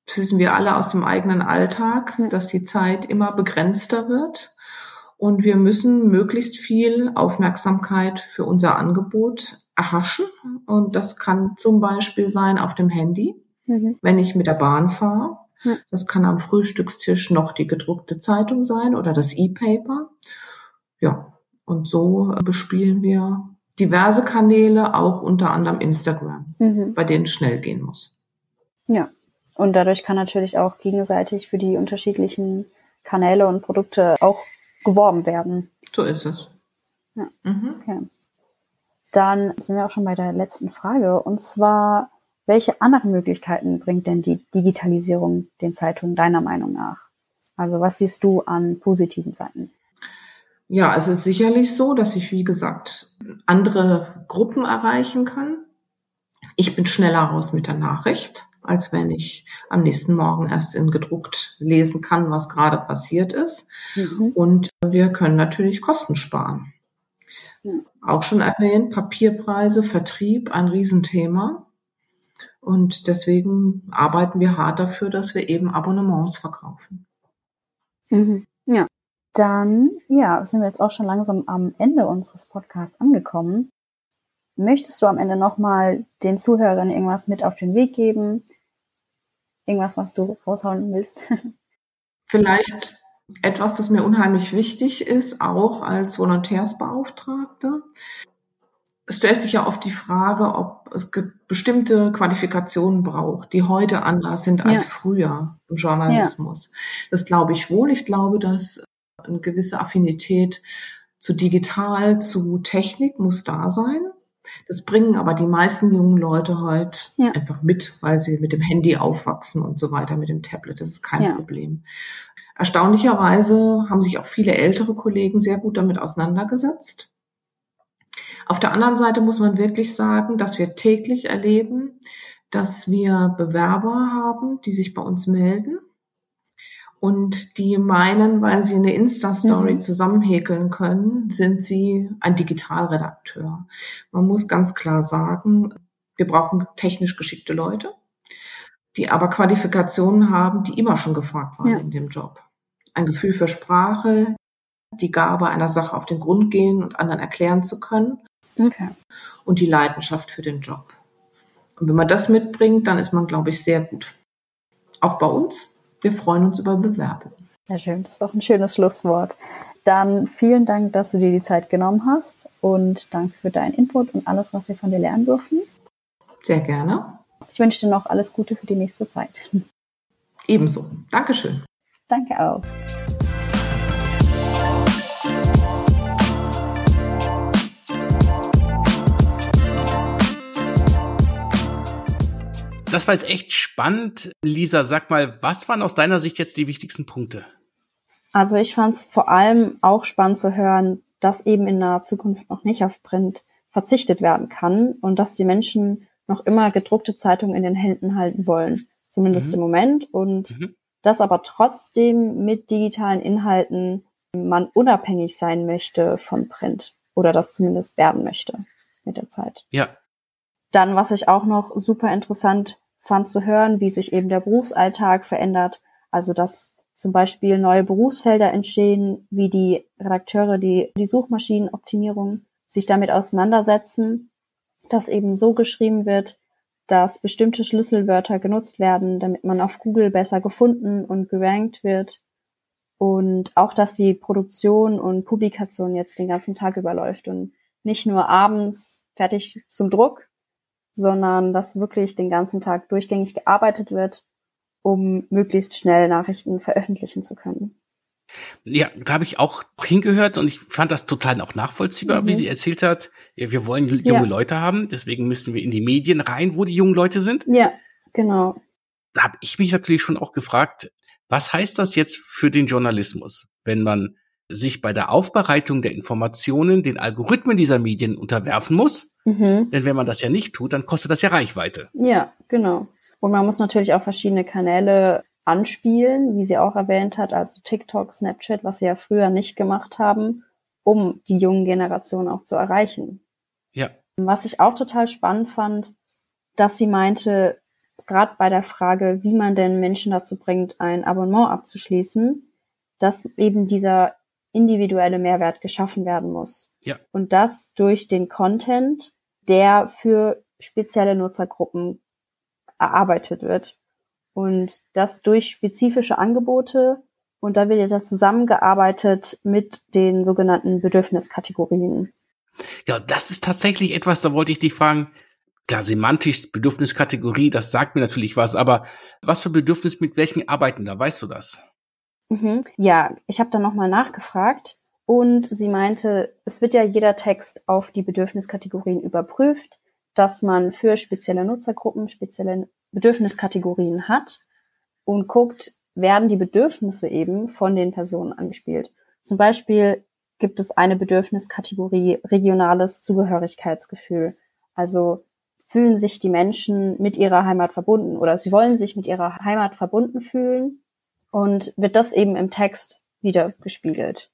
Das 0.08 0.18
wissen 0.18 0.40
wir 0.40 0.56
alle 0.56 0.78
aus 0.78 0.90
dem 0.90 1.04
eigenen 1.04 1.42
Alltag, 1.42 2.18
dass 2.30 2.48
die 2.48 2.64
Zeit 2.64 3.06
immer 3.06 3.34
begrenzter 3.34 4.08
wird. 4.08 4.56
Und 5.18 5.44
wir 5.44 5.58
müssen 5.58 6.08
möglichst 6.08 6.58
viel 6.58 7.12
Aufmerksamkeit 7.16 8.20
für 8.20 8.46
unser 8.46 8.78
Angebot 8.78 9.60
erhaschen. 9.76 10.26
Und 10.66 10.96
das 10.96 11.18
kann 11.18 11.54
zum 11.58 11.82
Beispiel 11.82 12.30
sein 12.30 12.58
auf 12.58 12.74
dem 12.74 12.90
Handy, 12.90 13.36
mhm. 13.66 13.98
wenn 14.02 14.20
ich 14.20 14.36
mit 14.36 14.48
der 14.48 14.54
Bahn 14.54 14.90
fahre. 14.90 15.38
Das 15.92 16.06
kann 16.06 16.24
am 16.24 16.40
Frühstückstisch 16.40 17.32
noch 17.32 17.52
die 17.52 17.68
gedruckte 17.68 18.20
Zeitung 18.20 18.64
sein 18.64 18.96
oder 18.96 19.12
das 19.12 19.34
E-Paper. 19.34 20.10
Ja, 21.00 21.37
und 21.68 21.88
so 21.88 22.34
bespielen 22.44 23.04
wir 23.04 23.50
diverse 23.78 24.24
Kanäle, 24.24 24.96
auch 24.96 25.22
unter 25.22 25.52
anderem 25.52 25.82
Instagram, 25.82 26.56
mhm. 26.58 26.94
bei 26.94 27.04
denen 27.04 27.26
es 27.26 27.32
schnell 27.32 27.60
gehen 27.60 27.82
muss. 27.82 28.16
Ja, 28.88 29.10
und 29.54 29.74
dadurch 29.74 30.04
kann 30.04 30.16
natürlich 30.16 30.58
auch 30.58 30.78
gegenseitig 30.78 31.50
für 31.50 31.58
die 31.58 31.76
unterschiedlichen 31.76 32.66
Kanäle 33.04 33.48
und 33.48 33.62
Produkte 33.62 34.16
auch 34.22 34.40
geworben 34.86 35.26
werden. 35.26 35.70
So 35.94 36.04
ist 36.04 36.26
es. 36.26 36.50
Ja. 37.16 37.28
Mhm. 37.44 37.76
Okay. 37.82 38.00
Dann 39.12 39.54
sind 39.60 39.76
wir 39.76 39.86
auch 39.86 39.90
schon 39.90 40.06
bei 40.06 40.16
der 40.16 40.32
letzten 40.32 40.70
Frage. 40.70 41.22
Und 41.22 41.42
zwar, 41.42 42.12
welche 42.46 42.82
anderen 42.82 43.12
Möglichkeiten 43.12 43.80
bringt 43.80 44.08
denn 44.08 44.22
die 44.22 44.40
Digitalisierung 44.54 45.48
den 45.62 45.74
Zeitungen 45.74 46.16
deiner 46.16 46.42
Meinung 46.42 46.72
nach? 46.72 47.10
Also 47.58 47.82
was 47.82 47.98
siehst 47.98 48.24
du 48.24 48.42
an 48.42 48.80
positiven 48.80 49.34
Seiten? 49.34 49.72
Ja, 50.70 50.96
es 50.96 51.08
ist 51.08 51.24
sicherlich 51.24 51.76
so, 51.76 51.94
dass 51.94 52.16
ich, 52.16 52.32
wie 52.32 52.44
gesagt, 52.44 53.16
andere 53.46 54.26
Gruppen 54.28 54.66
erreichen 54.66 55.24
kann. 55.24 55.66
Ich 56.56 56.76
bin 56.76 56.86
schneller 56.86 57.22
raus 57.22 57.54
mit 57.54 57.68
der 57.68 57.76
Nachricht, 57.76 58.46
als 58.62 58.92
wenn 58.92 59.10
ich 59.10 59.46
am 59.70 59.84
nächsten 59.84 60.14
Morgen 60.14 60.50
erst 60.50 60.76
in 60.76 60.92
gedruckt 60.92 61.56
lesen 61.60 62.02
kann, 62.02 62.30
was 62.30 62.50
gerade 62.50 62.78
passiert 62.78 63.32
ist. 63.32 63.68
Mhm. 63.96 64.32
Und 64.36 64.70
wir 64.86 65.10
können 65.14 65.38
natürlich 65.38 65.82
Kosten 65.82 66.16
sparen. 66.16 66.74
Ja. 67.64 67.74
Auch 68.02 68.24
schon 68.24 68.42
erwähnt, 68.42 68.94
Papierpreise, 68.94 69.84
Vertrieb, 69.84 70.52
ein 70.52 70.68
Riesenthema. 70.68 71.66
Und 72.60 73.08
deswegen 73.08 73.88
arbeiten 73.92 74.42
wir 74.42 74.58
hart 74.58 74.80
dafür, 74.80 75.10
dass 75.10 75.34
wir 75.34 75.48
eben 75.48 75.70
Abonnements 75.70 76.38
verkaufen. 76.38 77.06
Mhm. 78.10 78.46
Dann, 79.38 79.92
ja, 80.08 80.44
sind 80.46 80.62
wir 80.62 80.68
jetzt 80.68 80.82
auch 80.82 80.90
schon 80.90 81.06
langsam 81.06 81.44
am 81.46 81.76
Ende 81.78 82.08
unseres 82.08 82.48
Podcasts 82.48 83.00
angekommen. 83.00 83.70
Möchtest 84.56 85.00
du 85.00 85.06
am 85.06 85.20
Ende 85.20 85.36
nochmal 85.36 86.06
den 86.24 86.40
Zuhörern 86.40 86.90
irgendwas 86.90 87.28
mit 87.28 87.44
auf 87.44 87.56
den 87.56 87.76
Weg 87.76 87.94
geben? 87.94 88.44
Irgendwas, 89.68 89.96
was 89.96 90.16
du 90.16 90.38
raushauen 90.48 90.92
willst? 90.92 91.24
Vielleicht 92.26 92.98
etwas, 93.44 93.76
das 93.76 93.92
mir 93.92 94.04
unheimlich 94.04 94.54
wichtig 94.54 95.06
ist, 95.06 95.40
auch 95.40 95.84
als 95.84 96.18
Volontärsbeauftragte. 96.18 97.84
Es 99.06 99.18
stellt 99.18 99.40
sich 99.40 99.54
ja 99.54 99.68
oft 99.68 99.86
die 99.86 99.92
Frage, 99.92 100.56
ob 100.56 100.90
es 100.96 101.12
bestimmte 101.48 102.12
Qualifikationen 102.12 103.04
braucht, 103.04 103.54
die 103.54 103.64
heute 103.64 104.02
anders 104.02 104.44
sind 104.44 104.66
als 104.66 104.84
ja. 104.84 104.90
früher 104.90 105.60
im 105.70 105.76
Journalismus. 105.76 106.66
Ja. 106.66 106.72
Das 107.12 107.26
glaube 107.26 107.54
ich 107.54 107.70
wohl. 107.70 107.92
Ich 107.92 108.06
glaube, 108.06 108.40
dass 108.40 108.84
eine 109.18 109.40
gewisse 109.40 109.80
Affinität 109.80 110.62
zu 111.20 111.34
digital, 111.34 112.22
zu 112.22 112.60
Technik 112.60 113.20
muss 113.20 113.44
da 113.44 113.70
sein. 113.70 114.02
Das 114.68 114.86
bringen 114.86 115.16
aber 115.16 115.34
die 115.34 115.48
meisten 115.48 115.94
jungen 115.94 116.18
Leute 116.18 116.62
heute 116.62 117.00
ja. 117.18 117.32
einfach 117.32 117.64
mit, 117.64 117.98
weil 118.02 118.20
sie 118.20 118.38
mit 118.38 118.54
dem 118.54 118.62
Handy 118.62 118.96
aufwachsen 118.96 119.62
und 119.62 119.80
so 119.80 119.92
weiter, 119.92 120.16
mit 120.16 120.30
dem 120.30 120.44
Tablet. 120.44 120.80
Das 120.80 120.88
ist 120.88 121.02
kein 121.02 121.24
ja. 121.24 121.36
Problem. 121.36 121.84
Erstaunlicherweise 122.56 123.88
haben 123.90 124.02
sich 124.02 124.20
auch 124.20 124.26
viele 124.26 124.56
ältere 124.56 124.96
Kollegen 124.96 125.40
sehr 125.40 125.58
gut 125.58 125.78
damit 125.78 126.00
auseinandergesetzt. 126.00 127.12
Auf 128.46 128.60
der 128.60 128.72
anderen 128.72 128.98
Seite 128.98 129.20
muss 129.20 129.40
man 129.40 129.58
wirklich 129.58 129.96
sagen, 129.96 130.38
dass 130.38 130.58
wir 130.58 130.76
täglich 130.76 131.30
erleben, 131.30 132.00
dass 132.50 132.90
wir 132.90 133.36
Bewerber 133.38 134.12
haben, 134.14 134.62
die 134.62 134.72
sich 134.72 134.94
bei 134.94 135.02
uns 135.02 135.28
melden 135.28 135.80
und 137.00 137.58
die 137.58 137.78
meinen, 137.78 138.42
weil 138.42 138.64
sie 138.64 138.76
eine 138.76 138.94
Insta-Story 138.94 139.76
mhm. 139.76 139.82
zusammenhäkeln 139.82 140.70
können, 140.70 141.30
sind 141.30 141.64
sie 141.64 142.10
ein 142.20 142.36
Digitalredakteur. 142.36 143.68
Man 144.12 144.28
muss 144.28 144.48
ganz 144.48 144.74
klar 144.74 145.04
sagen, 145.04 145.74
wir 146.16 146.28
brauchen 146.28 146.66
technisch 146.76 147.16
geschickte 147.16 147.54
Leute, 147.54 147.94
die 148.98 149.10
aber 149.10 149.30
Qualifikationen 149.30 150.32
haben, 150.32 150.64
die 150.64 150.80
immer 150.80 150.98
schon 150.98 151.14
gefragt 151.14 151.60
waren 151.60 151.70
ja. 151.70 151.78
in 151.78 151.92
dem 151.92 152.08
Job. 152.08 152.42
Ein 152.96 153.06
Gefühl 153.06 153.32
für 153.32 153.48
Sprache, 153.48 154.36
die 154.92 155.12
Gabe 155.12 155.48
einer 155.48 155.70
Sache 155.70 155.96
auf 155.96 156.06
den 156.06 156.20
Grund 156.20 156.50
gehen 156.50 156.84
und 156.84 157.00
anderen 157.00 157.20
erklären 157.20 157.64
zu 157.64 157.80
können 157.80 158.20
okay. 158.58 158.90
und 159.46 159.60
die 159.60 159.68
Leidenschaft 159.68 160.32
für 160.32 160.42
den 160.42 160.62
Job. 160.62 160.94
Und 161.80 161.88
wenn 161.88 161.96
man 161.96 162.08
das 162.08 162.28
mitbringt, 162.28 162.88
dann 162.88 162.98
ist 162.98 163.14
man, 163.14 163.28
glaube 163.28 163.52
ich, 163.52 163.64
sehr 163.64 163.82
gut. 163.82 164.16
Auch 165.00 165.20
bei 165.20 165.28
uns. 165.28 165.77
Wir 166.08 166.14
freuen 166.14 166.46
uns 166.46 166.58
über 166.60 166.78
Bewerbungen. 166.78 167.36
Sehr 167.68 167.80
schön, 167.80 168.04
das 168.04 168.14
ist 168.14 168.22
doch 168.22 168.34
ein 168.34 168.42
schönes 168.42 168.76
Schlusswort. 168.76 169.36
Dann 169.84 170.26
vielen 170.26 170.66
Dank, 170.66 170.94
dass 170.94 171.12
du 171.12 171.18
dir 171.18 171.34
die 171.34 171.42
Zeit 171.42 171.70
genommen 171.70 172.04
hast 172.06 172.48
und 172.62 173.14
danke 173.14 173.38
für 173.42 173.52
deinen 173.52 173.74
Input 173.74 174.14
und 174.14 174.26
alles, 174.26 174.54
was 174.54 174.70
wir 174.70 174.78
von 174.78 174.90
dir 174.90 175.00
lernen 175.00 175.26
dürfen. 175.26 175.64
Sehr 176.44 176.62
gerne. 176.62 177.20
Ich 177.52 177.60
wünsche 177.60 177.86
dir 177.86 177.92
noch 177.92 178.06
alles 178.06 178.32
Gute 178.32 178.56
für 178.56 178.66
die 178.66 178.76
nächste 178.76 179.12
Zeit. 179.12 179.32
Ebenso. 180.48 180.86
Dankeschön. 181.12 181.66
Danke 182.08 182.40
auch. 182.40 182.64
Das 192.92 193.08
war 193.08 193.14
jetzt 193.14 193.30
echt 193.30 193.52
spannend. 193.52 194.32
Lisa, 194.44 194.84
sag 194.84 195.10
mal, 195.10 195.38
was 195.42 195.68
waren 195.68 195.82
aus 195.82 195.94
deiner 195.94 196.20
Sicht 196.20 196.38
jetzt 196.38 196.56
die 196.58 196.68
wichtigsten 196.68 197.06
Punkte? 197.06 197.46
Also 198.32 198.56
ich 198.56 198.76
fand 198.76 198.94
es 198.94 199.06
vor 199.06 199.30
allem 199.30 199.78
auch 199.82 200.06
spannend 200.06 200.38
zu 200.38 200.56
hören, 200.56 201.04
dass 201.20 201.46
eben 201.46 201.68
in 201.68 201.80
naher 201.80 202.02
Zukunft 202.02 202.50
noch 202.50 202.64
nicht 202.64 202.84
auf 202.84 203.02
Print 203.04 203.42
verzichtet 203.72 204.22
werden 204.22 204.48
kann 204.50 204.94
und 205.02 205.20
dass 205.20 205.34
die 205.34 205.44
Menschen 205.44 206.08
noch 206.28 206.46
immer 206.46 206.72
gedruckte 206.72 207.16
Zeitungen 207.16 207.56
in 207.56 207.64
den 207.64 207.76
Händen 207.76 208.16
halten 208.16 208.48
wollen, 208.48 208.88
zumindest 209.10 209.50
mhm. 209.50 209.54
im 209.56 209.60
Moment. 209.60 210.14
Und 210.14 210.60
mhm. 210.60 210.76
dass 211.02 211.22
aber 211.22 211.44
trotzdem 211.44 212.46
mit 212.46 212.70
digitalen 212.70 213.22
Inhalten 213.22 214.06
man 214.34 214.66
unabhängig 214.74 215.38
sein 215.38 215.66
möchte 215.66 216.18
von 216.18 216.48
Print 216.48 216.94
oder 217.16 217.34
das 217.34 217.54
zumindest 217.54 217.98
werden 217.98 218.24
möchte 218.24 218.66
mit 219.04 219.18
der 219.18 219.30
Zeit. 219.30 219.66
Ja, 219.72 219.90
dann, 220.72 220.96
was 220.96 221.12
ich 221.12 221.28
auch 221.28 221.46
noch 221.46 221.76
super 221.80 222.14
interessant 222.14 222.80
fand 223.00 223.30
zu 223.30 223.46
hören, 223.46 223.80
wie 223.80 223.90
sich 223.90 224.14
eben 224.14 224.30
der 224.30 224.42
Berufsalltag 224.42 225.26
verändert. 225.26 225.82
Also, 226.12 226.34
dass 226.34 226.76
zum 226.96 227.12
Beispiel 227.12 227.58
neue 227.58 227.84
Berufsfelder 227.84 228.52
entstehen, 228.52 229.28
wie 229.30 229.50
die 229.50 229.86
Redakteure, 230.00 230.58
die 230.58 230.92
die 230.98 231.06
Suchmaschinenoptimierung 231.06 232.42
sich 232.68 232.86
damit 232.86 233.12
auseinandersetzen, 233.12 234.32
dass 234.90 235.08
eben 235.08 235.36
so 235.36 235.54
geschrieben 235.54 236.06
wird, 236.06 236.40
dass 236.88 237.20
bestimmte 237.20 237.64
Schlüsselwörter 237.64 238.40
genutzt 238.40 238.80
werden, 238.80 239.20
damit 239.20 239.44
man 239.44 239.62
auf 239.62 239.78
Google 239.78 240.10
besser 240.10 240.42
gefunden 240.42 241.06
und 241.06 241.30
gerankt 241.30 241.84
wird. 241.84 242.22
Und 242.98 243.52
auch, 243.56 243.74
dass 243.74 243.94
die 243.94 244.14
Produktion 244.14 245.00
und 245.00 245.26
Publikation 245.26 245.96
jetzt 245.96 246.18
den 246.18 246.28
ganzen 246.28 246.56
Tag 246.56 246.78
überläuft 246.78 247.28
und 247.28 247.54
nicht 247.84 248.06
nur 248.06 248.28
abends 248.28 249.04
fertig 249.16 249.66
zum 249.70 249.90
Druck, 249.90 250.27
sondern 250.98 251.54
dass 251.54 251.80
wirklich 251.80 252.16
den 252.16 252.30
ganzen 252.30 252.60
Tag 252.60 252.90
durchgängig 252.90 253.36
gearbeitet 253.36 253.92
wird, 253.92 254.26
um 254.82 255.28
möglichst 255.30 255.78
schnell 255.78 256.08
Nachrichten 256.10 256.60
veröffentlichen 256.60 257.24
zu 257.24 257.36
können. 257.36 257.80
Ja, 258.66 258.90
da 258.98 259.14
habe 259.14 259.24
ich 259.24 259.40
auch 259.40 259.64
hingehört 259.82 260.38
und 260.38 260.48
ich 260.48 260.60
fand 260.60 260.92
das 260.92 261.06
total 261.06 261.40
auch 261.40 261.56
nachvollziehbar, 261.56 262.24
mhm. 262.24 262.28
wie 262.28 262.36
sie 262.36 262.48
erzählt 262.48 262.84
hat. 262.84 263.12
Ja, 263.36 263.52
wir 263.52 263.66
wollen 263.68 263.88
junge 263.88 264.04
ja. 264.04 264.22
Leute 264.24 264.60
haben, 264.60 264.90
deswegen 264.90 265.28
müssen 265.28 265.54
wir 265.54 265.62
in 265.62 265.72
die 265.72 265.82
Medien 265.82 266.20
rein, 266.20 266.58
wo 266.58 266.66
die 266.66 266.76
jungen 266.76 266.96
Leute 266.96 267.22
sind. 267.22 267.46
Ja, 267.48 267.72
genau. 268.12 268.60
Da 269.14 269.24
habe 269.24 269.38
ich 269.42 269.60
mich 269.60 269.72
natürlich 269.72 270.02
schon 270.02 270.18
auch 270.18 270.34
gefragt, 270.34 270.92
was 271.30 271.54
heißt 271.54 271.78
das 271.78 271.96
jetzt 271.96 272.18
für 272.18 272.50
den 272.50 272.66
Journalismus, 272.66 273.48
wenn 273.64 273.84
man 273.84 274.16
sich 274.50 274.82
bei 274.82 274.94
der 274.94 275.12
Aufbereitung 275.12 275.82
der 275.82 275.92
Informationen 275.92 276.82
den 276.82 276.98
Algorithmen 276.98 277.56
dieser 277.56 277.80
Medien 277.80 278.18
unterwerfen 278.18 278.76
muss. 278.76 279.14
Mhm. 279.28 279.72
Denn 279.72 279.84
wenn 279.84 279.96
man 279.98 280.06
das 280.06 280.22
ja 280.22 280.30
nicht 280.30 280.56
tut, 280.56 280.72
dann 280.72 280.86
kostet 280.86 281.12
das 281.12 281.22
ja 281.22 281.28
Reichweite. 281.28 281.90
Ja, 281.92 282.32
genau. 282.48 282.88
Und 283.20 283.32
man 283.32 283.46
muss 283.46 283.60
natürlich 283.60 283.94
auch 283.94 284.02
verschiedene 284.02 284.46
Kanäle 284.46 285.22
anspielen, 285.44 286.38
wie 286.38 286.46
sie 286.46 286.58
auch 286.58 286.78
erwähnt 286.78 287.18
hat, 287.18 287.34
also 287.34 287.60
TikTok, 287.62 288.14
Snapchat, 288.14 288.64
was 288.64 288.80
sie 288.80 288.86
ja 288.86 288.96
früher 288.96 289.30
nicht 289.30 289.58
gemacht 289.58 290.00
haben, 290.00 290.46
um 290.84 291.22
die 291.28 291.40
jungen 291.40 291.66
Generationen 291.66 292.30
auch 292.30 292.46
zu 292.46 292.56
erreichen. 292.56 293.20
Ja. 293.74 293.90
Was 294.16 294.46
ich 294.46 294.62
auch 294.62 294.76
total 294.76 295.10
spannend 295.10 295.50
fand, 295.50 295.94
dass 296.56 296.78
sie 296.78 296.88
meinte, 296.88 297.60
gerade 298.06 298.32
bei 298.38 298.48
der 298.48 298.64
Frage, 298.64 299.20
wie 299.24 299.34
man 299.34 299.56
denn 299.56 299.82
Menschen 299.82 300.14
dazu 300.14 300.38
bringt, 300.38 300.80
ein 300.80 301.04
Abonnement 301.04 301.50
abzuschließen, 301.50 302.50
dass 302.98 303.26
eben 303.38 303.68
dieser 303.68 304.16
individuelle 304.54 305.20
Mehrwert 305.20 305.60
geschaffen 305.60 306.06
werden 306.06 306.32
muss. 306.32 306.70
Ja. 306.80 306.96
Und 307.12 307.34
das 307.34 307.74
durch 307.74 308.08
den 308.08 308.30
Content, 308.30 309.12
der 309.48 309.88
für 309.88 310.44
spezielle 310.60 311.16
Nutzergruppen 311.16 312.02
erarbeitet 312.80 313.42
wird. 313.42 313.80
Und 314.34 314.82
das 314.94 315.22
durch 315.22 315.50
spezifische 315.50 316.18
Angebote. 316.18 317.04
Und 317.40 317.58
da 317.58 317.70
wird 317.70 317.90
ja 317.90 318.00
zusammengearbeitet 318.00 319.40
mit 319.44 319.82
den 319.94 320.26
sogenannten 320.26 320.82
Bedürfniskategorien. 320.82 322.14
Ja, 322.88 323.00
das 323.00 323.32
ist 323.32 323.44
tatsächlich 323.44 323.94
etwas, 323.94 324.22
da 324.22 324.34
wollte 324.34 324.52
ich 324.52 324.60
dich 324.60 324.74
fragen, 324.74 325.12
klar, 325.68 325.84
semantisch 325.84 326.52
Bedürfniskategorie, 326.52 327.50
das 327.52 327.72
sagt 327.72 327.96
mir 327.96 328.02
natürlich 328.02 328.38
was, 328.38 328.56
aber 328.56 328.86
was 329.22 329.42
für 329.42 329.52
Bedürfnis 329.52 330.00
mit 330.00 330.18
welchen 330.18 330.48
arbeiten 330.48 330.86
da, 330.86 330.98
weißt 330.98 331.22
du 331.22 331.28
das? 331.28 331.64
Mhm. 332.30 332.64
Ja, 332.78 333.16
ich 333.28 333.40
habe 333.40 333.50
dann 333.52 333.62
nochmal 333.62 333.90
nachgefragt 333.90 334.77
und 335.08 335.46
sie 335.46 335.70
meinte, 335.70 336.36
es 336.44 336.62
wird 336.62 336.74
ja 336.74 336.84
jeder 336.84 337.16
Text 337.16 337.64
auf 337.66 337.92
die 337.92 338.04
Bedürfniskategorien 338.04 339.02
überprüft, 339.02 339.80
dass 340.14 340.42
man 340.42 340.74
für 340.74 340.98
spezielle 340.98 341.46
Nutzergruppen 341.46 342.10
spezielle 342.10 342.68
Bedürfniskategorien 342.92 344.10
hat 344.10 344.42
und 345.06 345.30
guckt, 345.30 345.76
werden 345.96 346.28
die 346.28 346.36
Bedürfnisse 346.36 347.08
eben 347.08 347.48
von 347.48 347.78
den 347.78 347.94
Personen 347.94 348.34
angespielt. 348.34 348.92
Zum 349.24 349.38
Beispiel 349.38 350.04
gibt 350.40 350.60
es 350.60 350.72
eine 350.72 350.98
Bedürfniskategorie 350.98 352.20
regionales 352.26 353.02
Zugehörigkeitsgefühl. 353.02 354.36
Also 354.74 355.24
fühlen 355.70 356.00
sich 356.00 356.20
die 356.20 356.30
Menschen 356.30 357.02
mit 357.02 357.16
ihrer 357.16 357.46
Heimat 357.46 357.72
verbunden 357.72 358.18
oder 358.18 358.38
sie 358.38 358.52
wollen 358.52 358.76
sich 358.76 358.98
mit 358.98 359.08
ihrer 359.08 359.38
Heimat 359.38 359.76
verbunden 359.76 360.20
fühlen 360.20 360.84
und 361.32 361.74
wird 361.78 361.96
das 361.96 362.12
eben 362.12 362.36
im 362.36 362.50
Text 362.50 363.00
wieder 363.22 363.54
gespiegelt. 363.62 364.32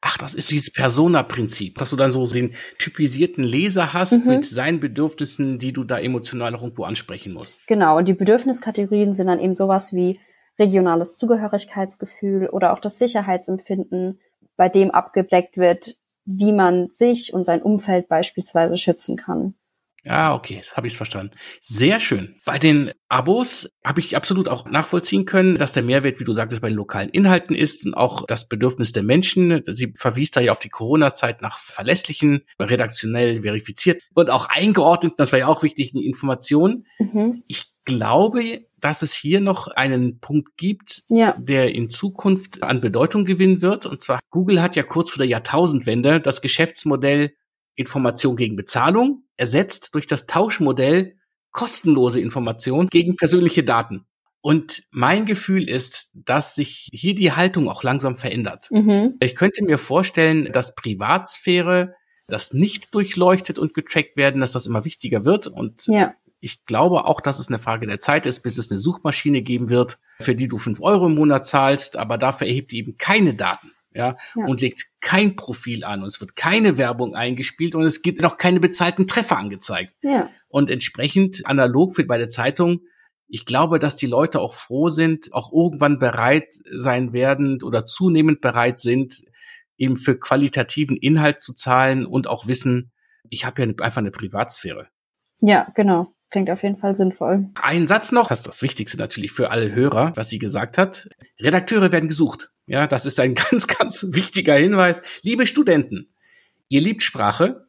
Ach, 0.00 0.16
das 0.16 0.34
ist 0.34 0.50
dieses 0.50 0.72
Persona-Prinzip, 0.72 1.76
dass 1.76 1.90
du 1.90 1.96
dann 1.96 2.10
so 2.10 2.26
den 2.26 2.54
typisierten 2.78 3.42
Leser 3.42 3.92
hast 3.92 4.12
mhm. 4.12 4.28
mit 4.28 4.44
seinen 4.44 4.80
Bedürfnissen, 4.80 5.58
die 5.58 5.72
du 5.72 5.84
da 5.84 5.98
emotional 5.98 6.54
auch 6.54 6.62
irgendwo 6.62 6.84
ansprechen 6.84 7.32
musst. 7.32 7.66
Genau, 7.66 7.98
und 7.98 8.06
die 8.06 8.14
Bedürfniskategorien 8.14 9.14
sind 9.14 9.26
dann 9.26 9.40
eben 9.40 9.54
sowas 9.54 9.92
wie 9.92 10.20
regionales 10.58 11.16
Zugehörigkeitsgefühl 11.16 12.48
oder 12.48 12.72
auch 12.72 12.80
das 12.80 12.98
Sicherheitsempfinden, 12.98 14.20
bei 14.56 14.68
dem 14.68 14.90
abgedeckt 14.90 15.56
wird, 15.56 15.96
wie 16.24 16.52
man 16.52 16.88
sich 16.92 17.32
und 17.32 17.44
sein 17.44 17.62
Umfeld 17.62 18.08
beispielsweise 18.08 18.76
schützen 18.76 19.16
kann. 19.16 19.54
Ah, 20.08 20.34
okay, 20.34 20.54
jetzt 20.54 20.76
habe 20.76 20.86
ich 20.86 20.94
es 20.94 20.96
verstanden. 20.96 21.34
Sehr 21.60 22.00
schön. 22.00 22.36
Bei 22.44 22.58
den 22.58 22.90
Abos 23.08 23.70
habe 23.84 24.00
ich 24.00 24.16
absolut 24.16 24.48
auch 24.48 24.66
nachvollziehen 24.66 25.26
können, 25.26 25.58
dass 25.58 25.72
der 25.72 25.82
Mehrwert, 25.82 26.18
wie 26.18 26.24
du 26.24 26.32
sagtest, 26.32 26.62
bei 26.62 26.68
den 26.68 26.76
lokalen 26.76 27.10
Inhalten 27.10 27.54
ist 27.54 27.84
und 27.84 27.94
auch 27.94 28.24
das 28.26 28.48
Bedürfnis 28.48 28.92
der 28.92 29.02
Menschen. 29.02 29.62
Sie 29.66 29.92
verwies 29.96 30.30
da 30.30 30.40
ja 30.40 30.52
auf 30.52 30.60
die 30.60 30.70
Corona-Zeit 30.70 31.42
nach 31.42 31.58
verlässlichen, 31.58 32.42
redaktionell 32.58 33.42
verifiziert 33.42 34.00
und 34.14 34.30
auch 34.30 34.48
eingeordnet, 34.48 35.14
das 35.18 35.32
war 35.32 35.38
ja 35.38 35.46
auch 35.46 35.62
wichtig, 35.62 35.94
Informationen. 35.94 36.86
Mhm. 36.98 37.42
Ich 37.46 37.66
glaube, 37.84 38.66
dass 38.80 39.02
es 39.02 39.14
hier 39.14 39.40
noch 39.40 39.68
einen 39.68 40.20
Punkt 40.20 40.56
gibt, 40.56 41.02
ja. 41.08 41.34
der 41.38 41.74
in 41.74 41.90
Zukunft 41.90 42.62
an 42.62 42.80
Bedeutung 42.80 43.24
gewinnen 43.24 43.62
wird. 43.62 43.86
Und 43.86 44.02
zwar, 44.02 44.20
Google 44.30 44.62
hat 44.62 44.76
ja 44.76 44.82
kurz 44.82 45.10
vor 45.10 45.18
der 45.18 45.26
Jahrtausendwende 45.26 46.20
das 46.20 46.42
Geschäftsmodell 46.42 47.32
Information 47.78 48.36
gegen 48.36 48.56
Bezahlung 48.56 49.22
ersetzt 49.36 49.94
durch 49.94 50.06
das 50.06 50.26
Tauschmodell 50.26 51.16
kostenlose 51.52 52.20
Information 52.20 52.88
gegen 52.88 53.16
persönliche 53.16 53.64
Daten. 53.64 54.04
Und 54.40 54.84
mein 54.90 55.26
Gefühl 55.26 55.68
ist, 55.68 56.10
dass 56.14 56.54
sich 56.54 56.88
hier 56.92 57.14
die 57.14 57.32
Haltung 57.32 57.68
auch 57.68 57.82
langsam 57.82 58.16
verändert. 58.16 58.68
Mhm. 58.70 59.14
Ich 59.20 59.36
könnte 59.36 59.64
mir 59.64 59.78
vorstellen, 59.78 60.52
dass 60.52 60.74
Privatsphäre, 60.74 61.94
das 62.26 62.52
nicht 62.52 62.94
durchleuchtet 62.94 63.58
und 63.58 63.74
getrackt 63.74 64.16
werden, 64.16 64.40
dass 64.40 64.52
das 64.52 64.66
immer 64.66 64.84
wichtiger 64.84 65.24
wird. 65.24 65.46
Und 65.46 65.86
ja. 65.86 66.14
ich 66.40 66.64
glaube 66.66 67.04
auch, 67.06 67.20
dass 67.20 67.38
es 67.38 67.48
eine 67.48 67.58
Frage 67.58 67.86
der 67.86 68.00
Zeit 68.00 68.26
ist, 68.26 68.42
bis 68.42 68.58
es 68.58 68.70
eine 68.70 68.78
Suchmaschine 68.78 69.42
geben 69.42 69.68
wird, 69.68 69.98
für 70.20 70.34
die 70.34 70.48
du 70.48 70.58
fünf 70.58 70.80
Euro 70.80 71.06
im 71.06 71.14
Monat 71.14 71.46
zahlst, 71.46 71.96
aber 71.96 72.18
dafür 72.18 72.46
erhebt 72.46 72.70
die 72.72 72.78
eben 72.78 72.98
keine 72.98 73.34
Daten 73.34 73.70
ja, 73.92 74.16
ja, 74.34 74.44
und 74.44 74.60
legt 74.60 74.86
kein 75.00 75.36
Profil 75.36 75.84
an 75.84 76.02
und 76.02 76.08
es 76.08 76.20
wird 76.20 76.36
keine 76.36 76.78
Werbung 76.78 77.14
eingespielt 77.14 77.74
und 77.74 77.84
es 77.84 78.02
gibt 78.02 78.22
noch 78.22 78.36
keine 78.36 78.60
bezahlten 78.60 79.06
Treffer 79.06 79.38
angezeigt. 79.38 79.94
Ja. 80.02 80.30
Und 80.48 80.70
entsprechend 80.70 81.46
analog 81.46 81.94
für 81.96 82.04
bei 82.04 82.18
der 82.18 82.28
Zeitung, 82.28 82.80
ich 83.28 83.44
glaube, 83.44 83.78
dass 83.78 83.96
die 83.96 84.06
Leute 84.06 84.40
auch 84.40 84.54
froh 84.54 84.88
sind, 84.88 85.32
auch 85.32 85.52
irgendwann 85.52 85.98
bereit 85.98 86.48
sein 86.70 87.12
werden 87.12 87.62
oder 87.62 87.84
zunehmend 87.84 88.40
bereit 88.40 88.80
sind, 88.80 89.22
eben 89.76 89.96
für 89.96 90.18
qualitativen 90.18 90.96
Inhalt 90.96 91.40
zu 91.40 91.54
zahlen 91.54 92.06
und 92.06 92.26
auch 92.26 92.46
wissen, 92.46 92.90
ich 93.30 93.44
habe 93.44 93.62
ja 93.62 93.68
einfach 93.68 93.98
eine 93.98 94.10
Privatsphäre. 94.10 94.88
Ja, 95.40 95.68
genau. 95.74 96.14
Klingt 96.30 96.50
auf 96.50 96.62
jeden 96.62 96.76
Fall 96.76 96.94
sinnvoll. 96.94 97.48
Ein 97.62 97.88
Satz 97.88 98.12
noch, 98.12 98.28
das 98.28 98.40
ist 98.40 98.48
das 98.48 98.62
Wichtigste 98.62 98.98
natürlich 98.98 99.32
für 99.32 99.50
alle 99.50 99.72
Hörer, 99.72 100.12
was 100.14 100.28
sie 100.28 100.38
gesagt 100.38 100.76
hat. 100.76 101.08
Redakteure 101.40 101.90
werden 101.90 102.08
gesucht. 102.08 102.50
Ja, 102.68 102.86
das 102.86 103.06
ist 103.06 103.18
ein 103.18 103.34
ganz, 103.50 103.66
ganz 103.66 104.06
wichtiger 104.10 104.54
Hinweis. 104.54 105.02
Liebe 105.22 105.46
Studenten, 105.46 106.14
ihr 106.68 106.80
liebt 106.80 107.02
Sprache, 107.02 107.66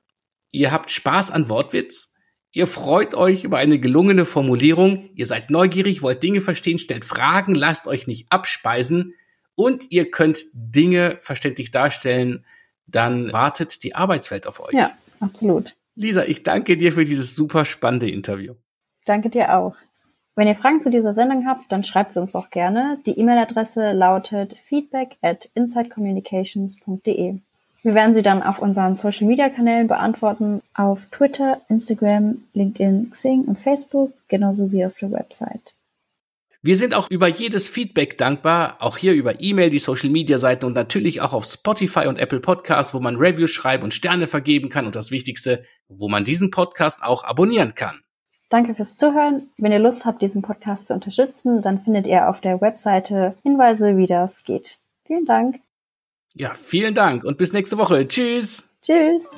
ihr 0.51 0.71
habt 0.71 0.91
Spaß 0.91 1.31
an 1.31 1.49
Wortwitz, 1.49 2.13
ihr 2.51 2.67
freut 2.67 3.15
euch 3.15 3.43
über 3.43 3.57
eine 3.57 3.79
gelungene 3.79 4.25
Formulierung, 4.25 5.09
ihr 5.15 5.25
seid 5.25 5.49
neugierig, 5.49 6.01
wollt 6.01 6.21
Dinge 6.21 6.41
verstehen, 6.41 6.79
stellt 6.79 7.05
Fragen, 7.05 7.55
lasst 7.55 7.87
euch 7.87 8.05
nicht 8.05 8.31
abspeisen 8.31 9.15
und 9.55 9.85
ihr 9.89 10.11
könnt 10.11 10.39
Dinge 10.53 11.17
verständlich 11.21 11.71
darstellen, 11.71 12.45
dann 12.85 13.31
wartet 13.31 13.83
die 13.83 13.95
Arbeitswelt 13.95 14.47
auf 14.47 14.59
euch. 14.59 14.73
Ja, 14.73 14.91
absolut. 15.19 15.75
Lisa, 15.95 16.23
ich 16.25 16.43
danke 16.43 16.77
dir 16.77 16.93
für 16.93 17.05
dieses 17.05 17.35
super 17.35 17.65
spannende 17.65 18.09
Interview. 18.09 18.55
Danke 19.05 19.29
dir 19.29 19.55
auch. 19.57 19.75
Wenn 20.39 20.47
ihr 20.47 20.55
Fragen 20.55 20.79
zu 20.79 20.89
dieser 20.89 21.11
Sendung 21.11 21.45
habt, 21.45 21.69
dann 21.69 21.83
schreibt 21.83 22.13
sie 22.13 22.21
uns 22.21 22.31
doch 22.31 22.49
gerne. 22.49 22.97
Die 23.05 23.19
E-Mail-Adresse 23.19 23.91
lautet 23.91 24.55
feedback 24.69 25.17
at 25.21 25.49
insidecommunications.de. 25.53 27.35
Wir 27.83 27.93
werden 27.93 28.13
sie 28.13 28.21
dann 28.21 28.41
auf 28.41 28.59
unseren 28.59 28.95
Social-Media-Kanälen 28.95 29.89
beantworten, 29.89 30.61
auf 30.73 31.07
Twitter, 31.11 31.59
Instagram, 31.67 32.37
LinkedIn, 32.53 33.09
Xing 33.11 33.43
und 33.47 33.59
Facebook, 33.59 34.13
genauso 34.29 34.71
wie 34.71 34.85
auf 34.85 34.93
der 35.01 35.11
Website. 35.11 35.73
Wir 36.61 36.77
sind 36.77 36.93
auch 36.95 37.09
über 37.09 37.27
jedes 37.27 37.67
Feedback 37.67 38.17
dankbar, 38.17 38.77
auch 38.79 38.95
hier 38.95 39.11
über 39.15 39.41
E-Mail, 39.41 39.69
die 39.69 39.79
Social 39.79 40.09
Media 40.09 40.37
Seiten 40.37 40.63
und 40.63 40.73
natürlich 40.73 41.19
auch 41.19 41.33
auf 41.33 41.43
Spotify 41.43 42.07
und 42.07 42.17
Apple 42.17 42.39
Podcasts, 42.39 42.93
wo 42.93 43.01
man 43.01 43.17
Reviews 43.17 43.51
schreiben 43.51 43.83
und 43.83 43.93
Sterne 43.93 44.25
vergeben 44.25 44.69
kann 44.69 44.85
und 44.85 44.95
das 44.95 45.11
Wichtigste, 45.11 45.65
wo 45.89 46.07
man 46.07 46.23
diesen 46.23 46.49
Podcast 46.49 47.03
auch 47.03 47.25
abonnieren 47.25 47.75
kann. 47.75 47.99
Danke 48.49 48.73
fürs 48.73 48.97
Zuhören. 48.97 49.49
Wenn 49.57 49.71
ihr 49.71 49.79
Lust 49.79 50.05
habt, 50.05 50.21
diesen 50.21 50.41
Podcast 50.41 50.87
zu 50.87 50.93
unterstützen, 50.93 51.61
dann 51.61 51.79
findet 51.79 52.07
ihr 52.07 52.29
auf 52.29 52.41
der 52.41 52.61
Webseite 52.61 53.35
Hinweise, 53.43 53.95
wie 53.95 54.07
das 54.07 54.43
geht. 54.43 54.79
Vielen 55.05 55.25
Dank. 55.25 55.59
Ja, 56.33 56.53
vielen 56.53 56.95
Dank 56.95 57.23
und 57.23 57.37
bis 57.37 57.53
nächste 57.53 57.77
Woche. 57.77 58.07
Tschüss. 58.07 58.69
Tschüss. 58.81 59.37